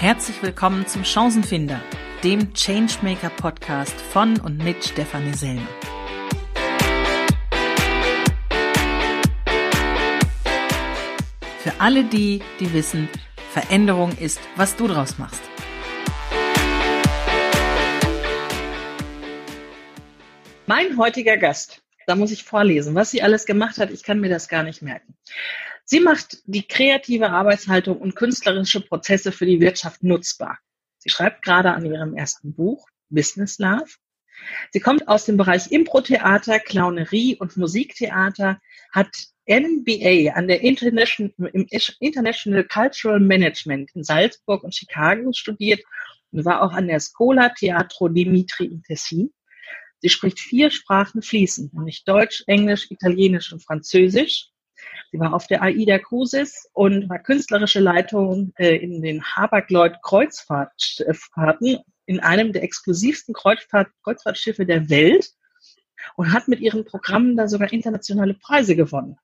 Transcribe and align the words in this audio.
Herzlich 0.00 0.40
willkommen 0.44 0.86
zum 0.86 1.04
Chancenfinder, 1.04 1.80
dem 2.22 2.54
Changemaker 2.54 3.30
Podcast 3.30 4.00
von 4.00 4.38
und 4.38 4.62
mit 4.62 4.84
Stefanie 4.84 5.34
Selmer. 5.34 5.66
Für 11.58 11.72
alle 11.80 12.04
die, 12.04 12.42
die 12.60 12.72
wissen, 12.72 13.08
Veränderung 13.50 14.16
ist, 14.18 14.38
was 14.54 14.76
du 14.76 14.86
draus 14.86 15.18
machst. 15.18 15.42
Mein 20.66 20.96
heutiger 20.96 21.38
Gast, 21.38 21.82
da 22.06 22.14
muss 22.14 22.30
ich 22.30 22.44
vorlesen, 22.44 22.94
was 22.94 23.10
sie 23.10 23.20
alles 23.20 23.46
gemacht 23.46 23.78
hat, 23.78 23.90
ich 23.90 24.04
kann 24.04 24.20
mir 24.20 24.30
das 24.30 24.46
gar 24.46 24.62
nicht 24.62 24.80
merken. 24.80 25.16
Sie 25.90 26.00
macht 26.00 26.42
die 26.44 26.68
kreative 26.68 27.30
Arbeitshaltung 27.30 27.96
und 27.96 28.14
künstlerische 28.14 28.82
Prozesse 28.82 29.32
für 29.32 29.46
die 29.46 29.58
Wirtschaft 29.58 30.02
nutzbar. 30.02 30.58
Sie 30.98 31.08
schreibt 31.08 31.42
gerade 31.42 31.72
an 31.72 31.86
ihrem 31.86 32.14
ersten 32.14 32.52
Buch 32.52 32.86
Business 33.08 33.58
Love. 33.58 33.88
Sie 34.70 34.80
kommt 34.80 35.08
aus 35.08 35.24
dem 35.24 35.38
Bereich 35.38 35.72
Impro-Theater, 35.72 36.60
Clownerie 36.60 37.36
und 37.36 37.56
Musiktheater, 37.56 38.60
hat 38.92 39.08
MBA 39.46 40.34
an 40.34 40.46
der 40.46 40.60
International, 40.60 42.64
Cultural 42.64 43.20
Management 43.20 43.90
in 43.94 44.04
Salzburg 44.04 44.64
und 44.64 44.74
Chicago 44.74 45.32
studiert 45.32 45.80
und 46.32 46.44
war 46.44 46.60
auch 46.60 46.74
an 46.74 46.88
der 46.88 47.00
Scola 47.00 47.48
Teatro 47.48 48.08
Dimitri 48.08 48.66
in 48.66 48.82
Tessin. 48.82 49.32
Sie 50.00 50.10
spricht 50.10 50.38
vier 50.38 50.70
Sprachen 50.70 51.22
fließend, 51.22 51.72
nämlich 51.72 52.04
Deutsch, 52.04 52.44
Englisch, 52.46 52.90
Italienisch 52.90 53.54
und 53.54 53.64
Französisch. 53.64 54.50
Sie 55.10 55.18
war 55.18 55.32
auf 55.32 55.46
der 55.46 55.62
AIDA 55.62 55.98
Cruises 55.98 56.68
und 56.72 57.08
war 57.08 57.18
künstlerische 57.18 57.80
Leitung 57.80 58.52
äh, 58.56 58.76
in 58.76 59.00
den 59.00 59.24
Hapag-Lloyd 59.24 60.02
Kreuzfahrten 60.02 61.78
in 62.06 62.20
einem 62.20 62.52
der 62.52 62.62
exklusivsten 62.62 63.34
Kreuzfahrt, 63.34 63.88
Kreuzfahrtschiffe 64.02 64.66
der 64.66 64.88
Welt 64.90 65.30
und 66.16 66.32
hat 66.32 66.48
mit 66.48 66.60
ihren 66.60 66.84
Programmen 66.84 67.36
da 67.36 67.48
sogar 67.48 67.72
internationale 67.72 68.34
Preise 68.34 68.76
gewonnen. 68.76 69.18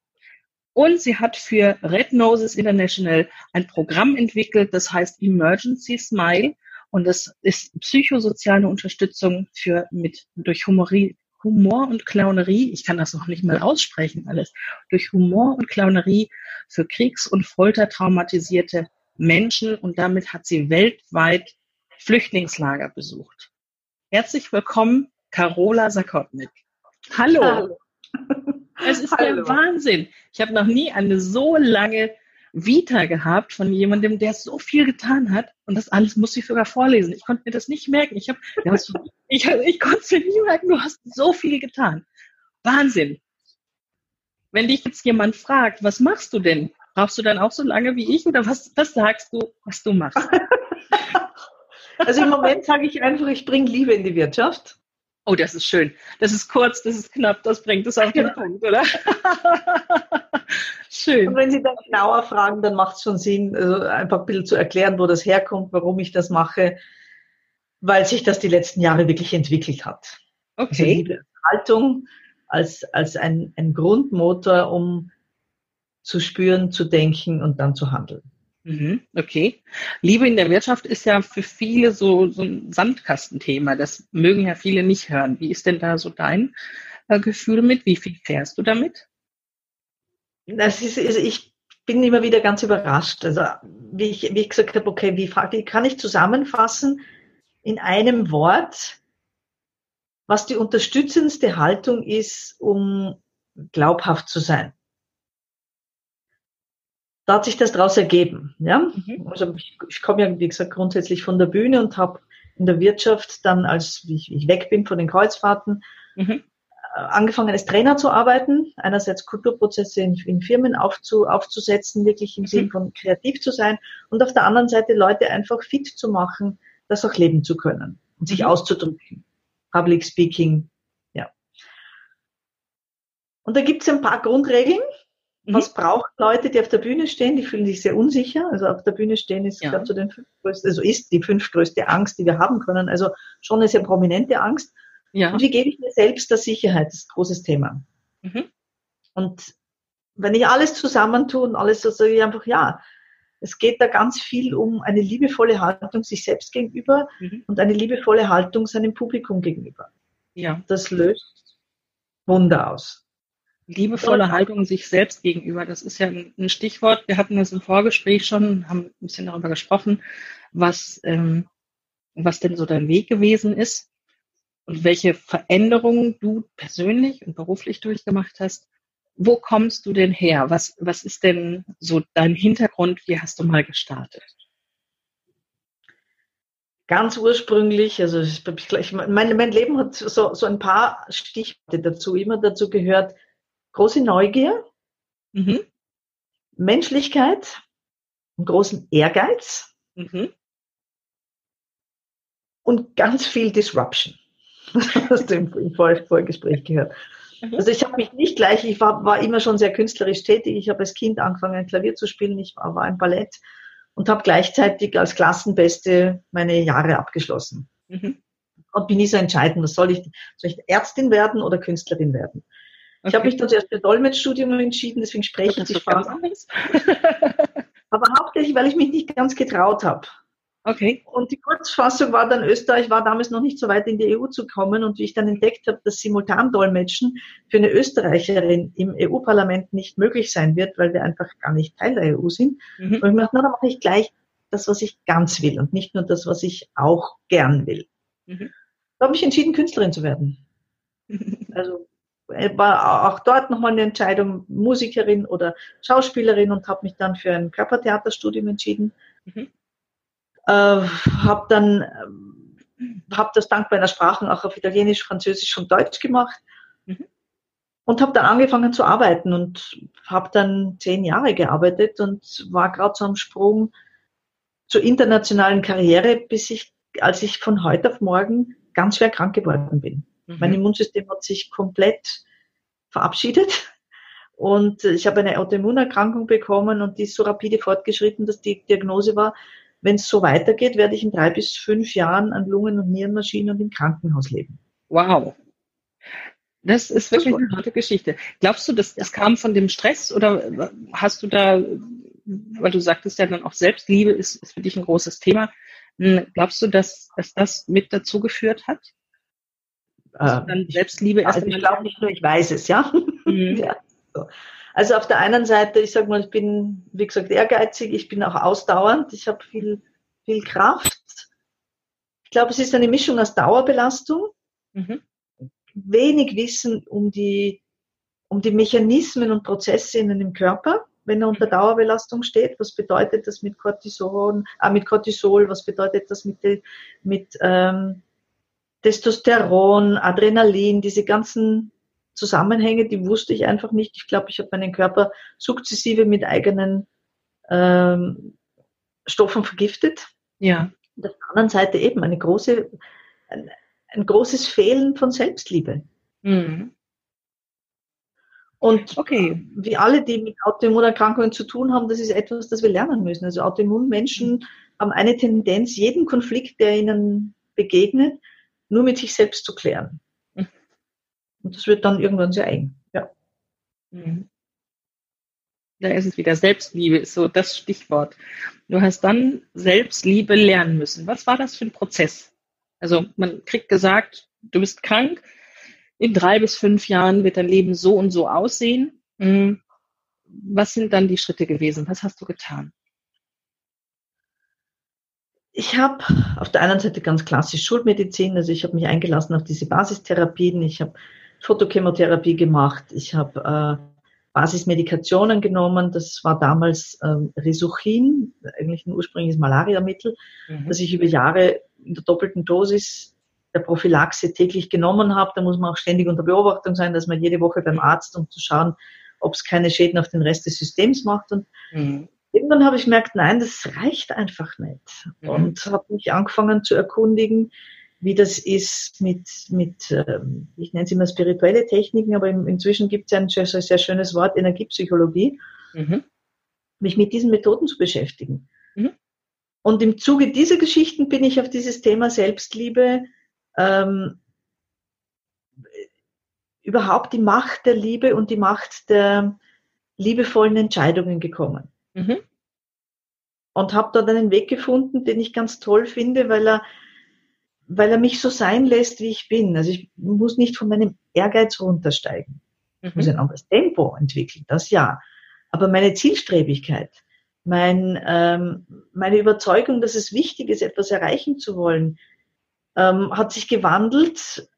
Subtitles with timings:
[0.72, 6.54] Und sie hat für Red Noses International ein Programm entwickelt, das heißt Emergency Smile.
[6.90, 13.14] Und das ist psychosoziale Unterstützung für mit durch Humorie, Humor und Clownerie, ich kann das
[13.14, 14.52] noch nicht mal aussprechen alles,
[14.90, 16.30] durch Humor und Clownerie
[16.68, 21.54] für Kriegs- und Foltertraumatisierte Menschen und damit hat sie weltweit
[21.98, 23.52] Flüchtlingslager besucht.
[24.10, 26.50] Herzlich willkommen, Carola Sakotnik.
[27.16, 27.42] Hallo.
[27.42, 27.78] Hallo.
[28.86, 29.36] Es ist Hallo.
[29.36, 30.08] der Wahnsinn.
[30.32, 32.10] Ich habe noch nie eine so lange
[32.54, 35.50] Vita gehabt von jemandem, der so viel getan hat.
[35.66, 37.12] Und das alles muss ich sogar vorlesen.
[37.12, 38.16] Ich konnte mir das nicht merken.
[38.16, 38.36] Ich, hab,
[39.28, 42.06] ich, ich konnte es mir nie merken, du hast so viel getan.
[42.62, 43.18] Wahnsinn.
[44.52, 46.70] Wenn dich jetzt jemand fragt, was machst du denn?
[46.94, 49.92] Brauchst du dann auch so lange wie ich oder was, was sagst du, was du
[49.92, 50.18] machst?
[51.98, 54.80] Also im Moment sage ich einfach, ich bringe Liebe in die Wirtschaft.
[55.26, 55.92] Oh, das ist schön.
[56.20, 58.82] Das ist kurz, das ist knapp, das bringt es auf den Punkt, oder?
[60.90, 61.28] schön.
[61.28, 64.46] Und wenn Sie dann genauer fragen, dann macht es schon Sinn, also einfach ein bisschen
[64.46, 66.76] zu erklären, wo das herkommt, warum ich das mache,
[67.80, 70.18] weil sich das die letzten Jahre wirklich entwickelt hat.
[70.56, 71.06] Okay.
[71.08, 72.06] Also Haltung
[72.48, 75.10] als, als ein, ein Grundmotor, um
[76.02, 78.30] zu spüren, zu denken und dann zu handeln.
[78.64, 79.62] Mhm, okay.
[80.00, 83.76] Liebe in der Wirtschaft ist ja für viele so, so ein Sandkastenthema.
[83.76, 85.38] Das mögen ja viele nicht hören.
[85.38, 86.54] Wie ist denn da so dein
[87.08, 87.84] äh, Gefühl mit?
[87.84, 89.06] Wie viel fährst du damit?
[90.46, 91.54] Das ist, also ich
[91.84, 93.26] bin immer wieder ganz überrascht.
[93.26, 93.42] Also
[93.92, 97.02] wie ich, wie ich gesagt habe, okay, wie, wie kann ich zusammenfassen
[97.62, 98.98] in einem Wort,
[100.26, 103.22] was die unterstützendste Haltung ist, um
[103.72, 104.72] glaubhaft zu sein?
[107.26, 108.54] Da hat sich das daraus ergeben.
[108.58, 108.78] Ja?
[108.78, 109.26] Mhm.
[109.28, 112.20] Also ich, ich komme ja, wie gesagt, grundsätzlich von der Bühne und habe
[112.56, 115.82] in der Wirtschaft dann, als ich, ich weg bin von den Kreuzfahrten,
[116.16, 116.44] mhm.
[116.94, 118.72] Äh, angefangen als Trainer zu arbeiten.
[118.76, 122.48] Einerseits Kulturprozesse in, in Firmen aufzu, aufzusetzen, wirklich im mhm.
[122.48, 123.78] Sinn von kreativ zu sein
[124.10, 126.58] und auf der anderen Seite Leute einfach fit zu machen,
[126.88, 128.46] das auch leben zu können und sich mhm.
[128.46, 129.24] auszudrücken.
[129.72, 130.70] Public Speaking,
[131.14, 131.30] ja.
[133.42, 134.80] Und da gibt es ein paar Grundregeln,
[135.44, 135.54] Mhm.
[135.54, 137.36] Was braucht Leute, die auf der Bühne stehen?
[137.36, 138.48] Die fühlen sich sehr unsicher.
[138.50, 139.70] Also auf der Bühne stehen ist, ja.
[139.70, 142.88] glaube zu den fünf größten, also ist die fünftgrößte Angst, die wir haben können.
[142.88, 143.10] Also
[143.40, 144.72] schon eine sehr prominente Angst.
[145.12, 145.32] Ja.
[145.32, 146.88] Und wie gebe ich mir selbst der Sicherheit?
[146.88, 147.82] Das ist ein großes Thema.
[148.22, 148.44] Mhm.
[149.12, 149.54] Und
[150.16, 152.80] wenn ich alles zusammentue und alles so sage ich einfach, ja,
[153.40, 157.44] es geht da ganz viel um eine liebevolle Haltung sich selbst gegenüber mhm.
[157.46, 159.90] und eine liebevolle Haltung seinem Publikum gegenüber.
[160.32, 160.62] Ja.
[160.66, 161.58] Das löst
[162.26, 163.03] Wunder aus.
[163.66, 167.04] Liebevolle Haltung sich selbst gegenüber, das ist ja ein Stichwort.
[167.06, 170.02] Wir hatten das im Vorgespräch schon, haben ein bisschen darüber gesprochen,
[170.52, 171.48] was, ähm,
[172.14, 173.90] was denn so dein Weg gewesen ist
[174.66, 178.68] und welche Veränderungen du persönlich und beruflich durchgemacht hast.
[179.16, 180.50] Wo kommst du denn her?
[180.50, 183.00] Was, was ist denn so dein Hintergrund?
[183.06, 184.24] Wie hast du mal gestartet?
[186.86, 192.36] Ganz ursprünglich, also ich, mein, mein Leben hat so, so ein paar Stichworte dazu, immer
[192.36, 193.14] dazu gehört,
[193.74, 194.64] große Neugier,
[195.32, 195.60] mhm.
[196.56, 197.62] Menschlichkeit,
[198.38, 200.32] einen großen Ehrgeiz mhm.
[202.62, 204.14] und ganz viel Disruption.
[204.72, 206.94] Das hast du im Vorgespräch gehört.
[207.42, 207.54] Mhm.
[207.54, 210.56] Also ich habe mich nicht gleich, ich war, war immer schon sehr künstlerisch tätig.
[210.56, 212.38] Ich habe als Kind angefangen, Klavier zu spielen.
[212.38, 213.36] Ich war, war im Ballett
[213.94, 217.68] und habe gleichzeitig als Klassenbeste meine Jahre abgeschlossen.
[217.88, 218.22] Mhm.
[218.72, 219.98] Und bin nie so entscheiden, was soll ich,
[220.36, 222.44] soll ich Ärztin werden oder Künstlerin werden?
[223.04, 223.10] Okay.
[223.10, 226.18] Ich habe mich dann zuerst für Dolmetschstudium entschieden, deswegen spreche ich die Sprache.
[227.90, 230.08] Aber hauptsächlich, weil ich mich nicht ganz getraut habe.
[230.62, 231.04] Okay.
[231.12, 234.28] Und die Kurzfassung war dann, Österreich war damals noch nicht so weit in die EU
[234.28, 234.82] zu kommen.
[234.84, 237.18] Und wie ich dann entdeckt habe, dass Simultandolmetschen
[237.50, 241.94] für eine Österreicherin im EU-Parlament nicht möglich sein wird, weil wir einfach gar nicht Teil
[241.94, 242.58] der EU sind.
[242.78, 243.00] Mhm.
[243.02, 244.14] Und ich dachte, na, dann mache ich gleich
[244.50, 247.86] das, was ich ganz will und nicht nur das, was ich auch gern will.
[248.24, 248.50] Mhm.
[248.98, 250.38] Da habe ich entschieden, Künstlerin zu werden.
[251.54, 251.86] Also
[252.28, 257.50] war auch dort nochmal eine Entscheidung, Musikerin oder Schauspielerin und habe mich dann für ein
[257.50, 258.92] Körpertheaterstudium entschieden.
[259.24, 259.48] Mhm.
[260.46, 266.00] Äh, habe dann äh, habe das dank meiner Sprachen auch auf Italienisch, Französisch und Deutsch
[266.00, 266.36] gemacht
[266.86, 267.06] mhm.
[267.84, 272.94] und habe dann angefangen zu arbeiten und habe dann zehn Jahre gearbeitet und war gerade
[272.96, 273.72] so am Sprung
[274.66, 279.80] zur internationalen Karriere, bis ich, als ich von heute auf morgen ganz schwer krank geworden
[279.80, 280.06] bin.
[280.26, 280.36] Mhm.
[280.40, 282.24] Mein Immunsystem hat sich komplett
[282.90, 283.74] verabschiedet
[284.36, 289.16] und ich habe eine Autoimmunerkrankung bekommen und die ist so rapide fortgeschritten, dass die Diagnose
[289.16, 289.34] war,
[289.80, 293.54] wenn es so weitergeht, werde ich in drei bis fünf Jahren an Lungen- und Nierenmaschinen
[293.54, 294.58] und im Krankenhaus leben.
[294.88, 295.34] Wow.
[296.62, 298.16] Das ist wirklich eine harte Geschichte.
[298.40, 301.62] Glaubst du, dass das kam von dem Stress oder hast du da,
[302.24, 305.52] weil du sagtest ja dann auch Selbstliebe ist, ist für dich ein großes Thema.
[305.98, 308.80] Hm, glaubst du, dass, dass das mit dazu geführt hat?
[310.14, 312.92] Also dann Selbstliebe erst also ich glaube nicht nur, ich weiß es, ja.
[313.26, 313.56] Mhm.
[313.56, 313.74] ja
[314.14, 314.26] so.
[314.74, 318.22] Also auf der einen Seite, ich sage mal, ich bin, wie gesagt, ehrgeizig, ich bin
[318.24, 319.80] auch ausdauernd, ich habe viel,
[320.24, 321.30] viel Kraft.
[322.24, 324.28] Ich glaube, es ist eine Mischung aus Dauerbelastung,
[324.72, 325.00] mhm.
[325.74, 327.62] wenig Wissen um die,
[328.28, 331.50] um die Mechanismen und Prozesse in dem Körper, wenn er unter mhm.
[331.50, 332.58] Dauerbelastung steht.
[332.58, 335.48] Was bedeutet das mit Cortison, äh, mit Cortisol?
[335.48, 336.38] Was bedeutet das mit,
[337.04, 338.02] mit ähm,
[338.84, 341.72] Testosteron, Adrenalin, diese ganzen
[342.12, 343.96] Zusammenhänge, die wusste ich einfach nicht.
[343.96, 346.86] Ich glaube, ich habe meinen Körper sukzessive mit eigenen
[347.48, 348.36] ähm,
[349.06, 350.06] Stoffen vergiftet.
[350.38, 350.70] Ja.
[350.96, 352.70] Und auf der anderen Seite eben eine große,
[353.30, 353.50] ein,
[353.88, 355.82] ein großes Fehlen von Selbstliebe.
[356.20, 356.72] Mhm.
[358.58, 359.46] Und okay.
[359.56, 363.24] wie alle, die mit Autoimmunerkrankungen zu tun haben, das ist etwas, das wir lernen müssen.
[363.24, 364.44] Also Autoimmunmenschen mhm.
[364.78, 368.20] haben eine Tendenz, jeden Konflikt, der ihnen begegnet,
[368.74, 370.00] nur mit sich selbst zu klären.
[371.44, 372.74] Und das wird dann irgendwann sehr eng.
[372.92, 373.10] Ja.
[373.90, 374.28] Mhm.
[375.78, 376.34] Da ist es wieder.
[376.34, 378.16] Selbstliebe ist so das Stichwort.
[378.68, 381.06] Du hast dann Selbstliebe lernen müssen.
[381.06, 382.32] Was war das für ein Prozess?
[382.80, 385.22] Also man kriegt gesagt, du bist krank.
[385.98, 389.02] In drei bis fünf Jahren wird dein Leben so und so aussehen.
[389.18, 389.60] Mhm.
[390.26, 391.86] Was sind dann die Schritte gewesen?
[391.86, 392.72] Was hast du getan?
[395.56, 396.04] Ich habe
[396.36, 400.60] auf der einen Seite ganz klassisch Schulmedizin, also ich habe mich eingelassen auf diese Basistherapien,
[400.62, 400.94] ich habe
[401.40, 403.84] Photochemotherapie gemacht, ich habe äh,
[404.32, 410.16] Basismedikationen genommen, das war damals ähm, Resuchin, eigentlich ein ursprüngliches Malariamittel,
[410.48, 410.66] mhm.
[410.66, 413.14] das ich über Jahre in der doppelten Dosis
[413.54, 415.30] der Prophylaxe täglich genommen habe.
[415.36, 418.28] Da muss man auch ständig unter Beobachtung sein, dass man jede Woche beim Arzt, um
[418.28, 418.74] zu schauen,
[419.20, 421.30] ob es keine Schäden auf den Rest des Systems macht.
[421.30, 425.08] Und mhm irgendwann habe ich gemerkt, nein, das reicht einfach nicht.
[425.20, 425.28] Mhm.
[425.28, 427.52] Und habe mich angefangen zu erkundigen,
[428.00, 433.10] wie das ist mit, mit ähm, ich nenne es immer spirituelle Techniken, aber inzwischen gibt
[433.10, 435.40] es ein sehr, sehr schönes Wort, Energiepsychologie,
[435.72, 436.04] mhm.
[436.80, 438.48] mich mit diesen Methoden zu beschäftigen.
[438.74, 438.90] Mhm.
[439.62, 443.04] Und im Zuge dieser Geschichten bin ich auf dieses Thema Selbstliebe,
[443.56, 444.20] ähm,
[446.62, 449.38] überhaupt die Macht der Liebe und die Macht der
[449.96, 451.68] liebevollen Entscheidungen gekommen.
[451.94, 452.18] Mhm.
[453.54, 456.62] Und habe dort einen Weg gefunden, den ich ganz toll finde, weil er,
[457.68, 459.56] weil er mich so sein lässt, wie ich bin.
[459.56, 462.40] Also ich muss nicht von meinem Ehrgeiz runtersteigen.
[462.82, 462.88] Mhm.
[462.88, 465.00] Ich muss ein anderes Tempo entwickeln, das ja.
[465.50, 467.04] Aber meine Zielstrebigkeit,
[467.44, 471.98] mein, ähm, meine Überzeugung, dass es wichtig ist, etwas erreichen zu wollen,
[472.76, 474.48] ähm, hat sich gewandelt,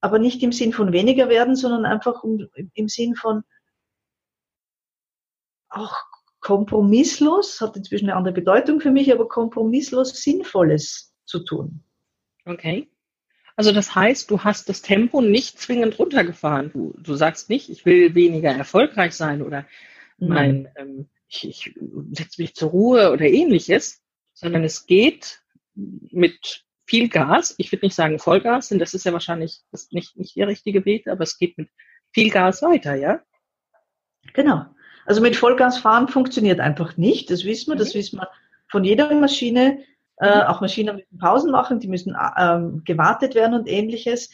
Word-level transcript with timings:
aber 0.00 0.18
nicht 0.18 0.42
im 0.42 0.52
Sinn 0.52 0.72
von 0.72 0.92
weniger 0.92 1.28
werden, 1.28 1.56
sondern 1.56 1.84
einfach 1.84 2.22
um, 2.22 2.48
im 2.72 2.88
Sinn 2.88 3.14
von 3.14 3.42
auch 5.68 5.96
kompromisslos, 6.48 7.60
hat 7.60 7.76
inzwischen 7.76 8.08
eine 8.08 8.16
andere 8.16 8.32
Bedeutung 8.32 8.80
für 8.80 8.90
mich, 8.90 9.12
aber 9.12 9.28
kompromisslos 9.28 10.22
Sinnvolles 10.22 11.14
zu 11.26 11.40
tun. 11.40 11.84
Okay. 12.46 12.88
Also 13.54 13.70
das 13.70 13.94
heißt, 13.94 14.30
du 14.30 14.40
hast 14.44 14.70
das 14.70 14.80
Tempo 14.80 15.20
nicht 15.20 15.60
zwingend 15.60 15.98
runtergefahren. 15.98 16.70
Du, 16.72 16.94
du 16.96 17.16
sagst 17.16 17.50
nicht, 17.50 17.68
ich 17.68 17.84
will 17.84 18.14
weniger 18.14 18.50
erfolgreich 18.50 19.12
sein 19.12 19.42
oder 19.42 19.66
mein, 20.16 20.70
ähm, 20.76 21.10
ich, 21.28 21.46
ich 21.46 21.74
setze 22.12 22.40
mich 22.40 22.54
zur 22.54 22.70
Ruhe 22.70 23.12
oder 23.12 23.26
ähnliches, 23.26 24.00
sondern 24.32 24.64
es 24.64 24.86
geht 24.86 25.42
mit 25.74 26.64
viel 26.86 27.10
Gas. 27.10 27.54
Ich 27.58 27.70
würde 27.72 27.84
nicht 27.84 27.94
sagen 27.94 28.18
Vollgas, 28.18 28.70
denn 28.70 28.78
das 28.78 28.94
ist 28.94 29.04
ja 29.04 29.12
wahrscheinlich 29.12 29.60
das 29.70 29.92
nicht, 29.92 30.16
nicht 30.16 30.34
der 30.34 30.48
richtige 30.48 30.86
Weg, 30.86 31.08
aber 31.08 31.24
es 31.24 31.36
geht 31.36 31.58
mit 31.58 31.68
viel 32.10 32.30
Gas 32.30 32.62
weiter, 32.62 32.94
ja? 32.94 33.20
Genau. 34.32 34.64
Also 35.08 35.22
mit 35.22 35.36
Vollgas 35.36 35.78
fahren 35.78 36.06
funktioniert 36.06 36.60
einfach 36.60 36.98
nicht. 36.98 37.30
Das 37.30 37.44
wissen 37.44 37.72
wir, 37.72 37.76
das 37.76 37.94
mhm. 37.94 37.98
wissen 37.98 38.20
wir 38.20 38.28
von 38.70 38.84
jeder 38.84 39.12
Maschine. 39.14 39.82
Äh, 40.18 40.36
mhm. 40.36 40.42
auch 40.42 40.60
Maschinen 40.60 40.96
müssen 40.96 41.18
Pausen 41.18 41.50
machen, 41.50 41.80
die 41.80 41.88
müssen 41.88 42.14
ähm, 42.36 42.82
gewartet 42.84 43.34
werden 43.34 43.54
und 43.54 43.68
ähnliches. 43.68 44.30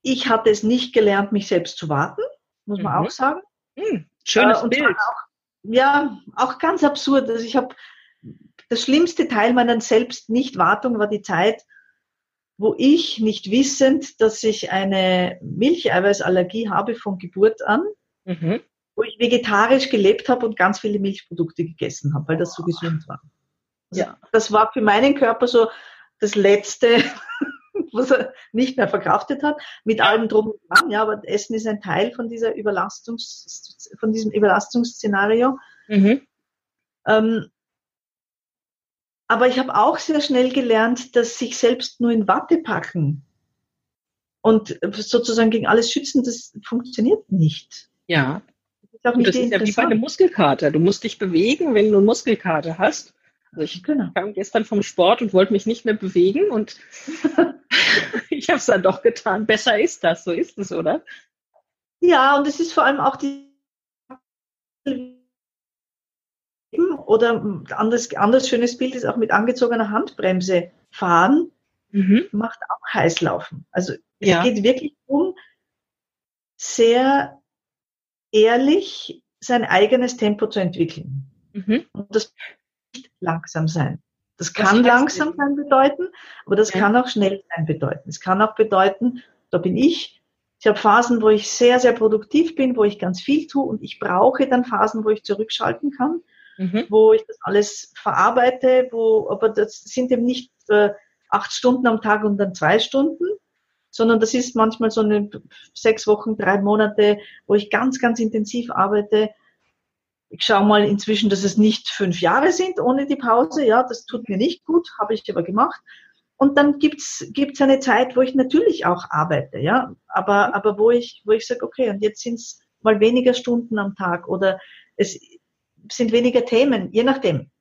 Ich 0.00 0.30
hatte 0.30 0.48
es 0.48 0.62
nicht 0.62 0.94
gelernt, 0.94 1.32
mich 1.32 1.46
selbst 1.46 1.76
zu 1.76 1.90
warten, 1.90 2.22
muss 2.64 2.80
man 2.80 2.98
mhm. 2.98 3.06
auch 3.06 3.10
sagen. 3.10 3.40
Mhm. 3.76 4.06
Schönes 4.24 4.62
äh, 4.62 4.68
Bild. 4.68 4.96
Auch, 4.96 5.22
ja, 5.64 6.18
auch 6.36 6.58
ganz 6.58 6.82
absurd. 6.82 7.28
Also 7.28 7.44
ich 7.44 7.54
habe 7.54 7.74
das 8.70 8.82
schlimmste 8.82 9.28
Teil 9.28 9.52
meiner 9.52 9.78
Selbst-Nicht-Wartung 9.78 10.98
war 10.98 11.08
die 11.08 11.20
Zeit, 11.20 11.62
wo 12.56 12.74
ich 12.78 13.20
nicht 13.20 13.50
wissend, 13.50 14.22
dass 14.22 14.42
ich 14.42 14.72
eine 14.72 15.38
Milcheiweißallergie 15.42 16.70
habe 16.70 16.94
von 16.94 17.18
Geburt 17.18 17.60
an, 17.60 17.82
mhm. 18.24 18.62
Wo 18.96 19.02
ich 19.02 19.18
vegetarisch 19.18 19.90
gelebt 19.90 20.28
habe 20.28 20.46
und 20.46 20.56
ganz 20.56 20.80
viele 20.80 20.98
Milchprodukte 20.98 21.64
gegessen 21.64 22.14
habe, 22.14 22.28
weil 22.28 22.36
das 22.36 22.54
so 22.54 22.62
gesund 22.62 23.06
war. 23.08 23.20
Also 23.90 24.02
ja. 24.02 24.18
Das 24.32 24.52
war 24.52 24.72
für 24.72 24.80
meinen 24.80 25.14
Körper 25.14 25.46
so 25.46 25.68
das 26.20 26.34
Letzte, 26.34 26.98
was 27.92 28.10
er 28.10 28.32
nicht 28.52 28.76
mehr 28.76 28.88
verkraftet 28.88 29.42
hat, 29.42 29.60
mit 29.84 30.00
allem 30.00 30.28
drum 30.28 30.50
und 30.50 30.60
dran. 30.68 30.90
Ja, 30.90 31.02
aber 31.02 31.22
Essen 31.24 31.54
ist 31.54 31.66
ein 31.66 31.80
Teil 31.80 32.12
von 32.12 32.28
dieser 32.28 32.54
Überlastungs, 32.54 33.90
von 33.98 34.12
diesem 34.12 34.30
Überlastungsszenario. 34.30 35.58
Mhm. 35.88 36.26
Ähm, 37.06 37.50
aber 39.26 39.48
ich 39.48 39.58
habe 39.58 39.74
auch 39.74 39.98
sehr 39.98 40.20
schnell 40.20 40.52
gelernt, 40.52 41.16
dass 41.16 41.38
sich 41.38 41.56
selbst 41.56 42.00
nur 42.00 42.10
in 42.10 42.28
Watte 42.28 42.58
packen 42.58 43.24
und 44.42 44.78
sozusagen 44.92 45.50
gegen 45.50 45.66
alles 45.66 45.90
schützen, 45.90 46.22
das 46.22 46.52
funktioniert 46.66 47.32
nicht. 47.32 47.88
Ja. 48.06 48.42
Das 49.04 49.12
ist, 49.12 49.18
und 49.18 49.26
das 49.26 49.36
ist 49.36 49.52
ja 49.52 49.60
wie 49.60 49.72
bei 49.72 49.82
einem 49.82 50.00
Muskelkater. 50.00 50.70
Du 50.70 50.80
musst 50.80 51.04
dich 51.04 51.18
bewegen, 51.18 51.74
wenn 51.74 51.90
du 51.90 51.98
einen 51.98 52.06
Muskelkater 52.06 52.78
hast. 52.78 53.12
Also 53.52 53.62
ich 53.62 53.82
genau. 53.82 54.08
kam 54.14 54.32
gestern 54.32 54.64
vom 54.64 54.82
Sport 54.82 55.20
und 55.20 55.34
wollte 55.34 55.52
mich 55.52 55.66
nicht 55.66 55.84
mehr 55.84 55.94
bewegen 55.94 56.50
und 56.50 56.78
ich 58.30 58.48
habe 58.48 58.58
es 58.58 58.66
dann 58.66 58.82
doch 58.82 59.02
getan. 59.02 59.44
Besser 59.44 59.78
ist 59.78 60.02
das, 60.04 60.24
so 60.24 60.32
ist 60.32 60.58
es, 60.58 60.72
oder? 60.72 61.04
Ja, 62.00 62.36
und 62.38 62.48
es 62.48 62.60
ist 62.60 62.72
vor 62.72 62.84
allem 62.84 62.98
auch 62.98 63.16
die 63.16 63.52
oder 67.06 67.42
ein 67.42 67.66
anderes, 67.72 68.12
anderes 68.16 68.48
schönes 68.48 68.78
Bild 68.78 68.94
ist 68.94 69.04
auch 69.04 69.16
mit 69.16 69.30
angezogener 69.32 69.90
Handbremse 69.90 70.70
fahren, 70.90 71.52
mhm. 71.90 72.24
macht 72.32 72.58
auch 72.70 72.94
Heißlaufen. 72.94 73.66
Also 73.70 73.92
es 74.18 74.28
ja. 74.28 74.42
geht 74.42 74.62
wirklich 74.62 74.94
um 75.06 75.34
sehr 76.56 77.40
ehrlich 78.34 79.22
sein 79.40 79.64
eigenes 79.64 80.16
Tempo 80.16 80.46
zu 80.46 80.60
entwickeln. 80.60 81.30
Mhm. 81.52 81.86
Und 81.92 82.14
das 82.14 82.34
nicht 82.94 83.10
langsam 83.20 83.68
sein. 83.68 84.02
Das 84.36 84.52
kann 84.52 84.82
das 84.82 84.86
langsam 84.86 85.34
sein 85.36 85.54
bedeuten, 85.54 86.08
aber 86.44 86.56
das 86.56 86.72
ja. 86.72 86.80
kann 86.80 86.96
auch 86.96 87.06
schnell 87.06 87.44
sein 87.54 87.66
bedeuten. 87.66 88.08
Es 88.08 88.20
kann 88.20 88.42
auch 88.42 88.54
bedeuten, 88.54 89.22
da 89.50 89.58
bin 89.58 89.76
ich. 89.76 90.20
Ich 90.58 90.66
habe 90.66 90.78
Phasen, 90.78 91.22
wo 91.22 91.28
ich 91.28 91.50
sehr, 91.50 91.78
sehr 91.78 91.92
produktiv 91.92 92.56
bin, 92.56 92.76
wo 92.76 92.84
ich 92.84 92.98
ganz 92.98 93.20
viel 93.20 93.46
tue 93.46 93.64
und 93.64 93.82
ich 93.82 93.98
brauche 94.00 94.48
dann 94.48 94.64
Phasen, 94.64 95.04
wo 95.04 95.10
ich 95.10 95.22
zurückschalten 95.22 95.90
kann 95.90 96.22
mhm. 96.58 96.86
wo 96.88 97.12
ich 97.12 97.24
das 97.26 97.38
alles 97.42 97.92
verarbeite, 97.96 98.88
wo, 98.90 99.28
aber 99.30 99.48
das 99.48 99.82
sind 99.84 100.10
eben 100.10 100.24
nicht 100.24 100.52
äh, 100.68 100.90
acht 101.28 101.52
Stunden 101.52 101.86
am 101.86 102.00
Tag 102.00 102.24
und 102.24 102.38
dann 102.38 102.54
zwei 102.54 102.78
Stunden, 102.78 103.24
sondern 103.94 104.18
das 104.18 104.34
ist 104.34 104.56
manchmal 104.56 104.90
so 104.90 105.02
eine 105.02 105.30
sechs 105.72 106.06
Wochen, 106.08 106.36
drei 106.36 106.60
Monate, 106.60 107.18
wo 107.46 107.54
ich 107.54 107.70
ganz, 107.70 108.00
ganz 108.00 108.18
intensiv 108.18 108.70
arbeite. 108.72 109.30
Ich 110.30 110.42
schaue 110.42 110.66
mal 110.66 110.84
inzwischen, 110.84 111.30
dass 111.30 111.44
es 111.44 111.56
nicht 111.56 111.88
fünf 111.88 112.20
Jahre 112.20 112.50
sind 112.50 112.80
ohne 112.80 113.06
die 113.06 113.14
Pause. 113.14 113.64
Ja, 113.64 113.84
das 113.84 114.04
tut 114.04 114.28
mir 114.28 114.36
nicht 114.36 114.64
gut, 114.64 114.88
habe 115.00 115.14
ich 115.14 115.22
aber 115.30 115.44
gemacht. 115.44 115.80
Und 116.36 116.58
dann 116.58 116.80
gibt's 116.80 117.24
gibt's 117.32 117.60
eine 117.60 117.78
Zeit, 117.78 118.16
wo 118.16 118.20
ich 118.20 118.34
natürlich 118.34 118.84
auch 118.84 119.04
arbeite, 119.10 119.58
ja, 119.58 119.94
aber 120.08 120.56
aber 120.56 120.76
wo 120.76 120.90
ich 120.90 121.22
wo 121.24 121.30
ich 121.30 121.46
sage, 121.46 121.64
okay, 121.64 121.88
und 121.88 122.02
jetzt 122.02 122.20
sind's 122.20 122.58
mal 122.80 122.98
weniger 122.98 123.32
Stunden 123.32 123.78
am 123.78 123.94
Tag 123.94 124.26
oder 124.26 124.58
es 124.96 125.20
sind 125.92 126.10
weniger 126.10 126.44
Themen, 126.44 126.90
je 126.92 127.04
nachdem. 127.04 127.52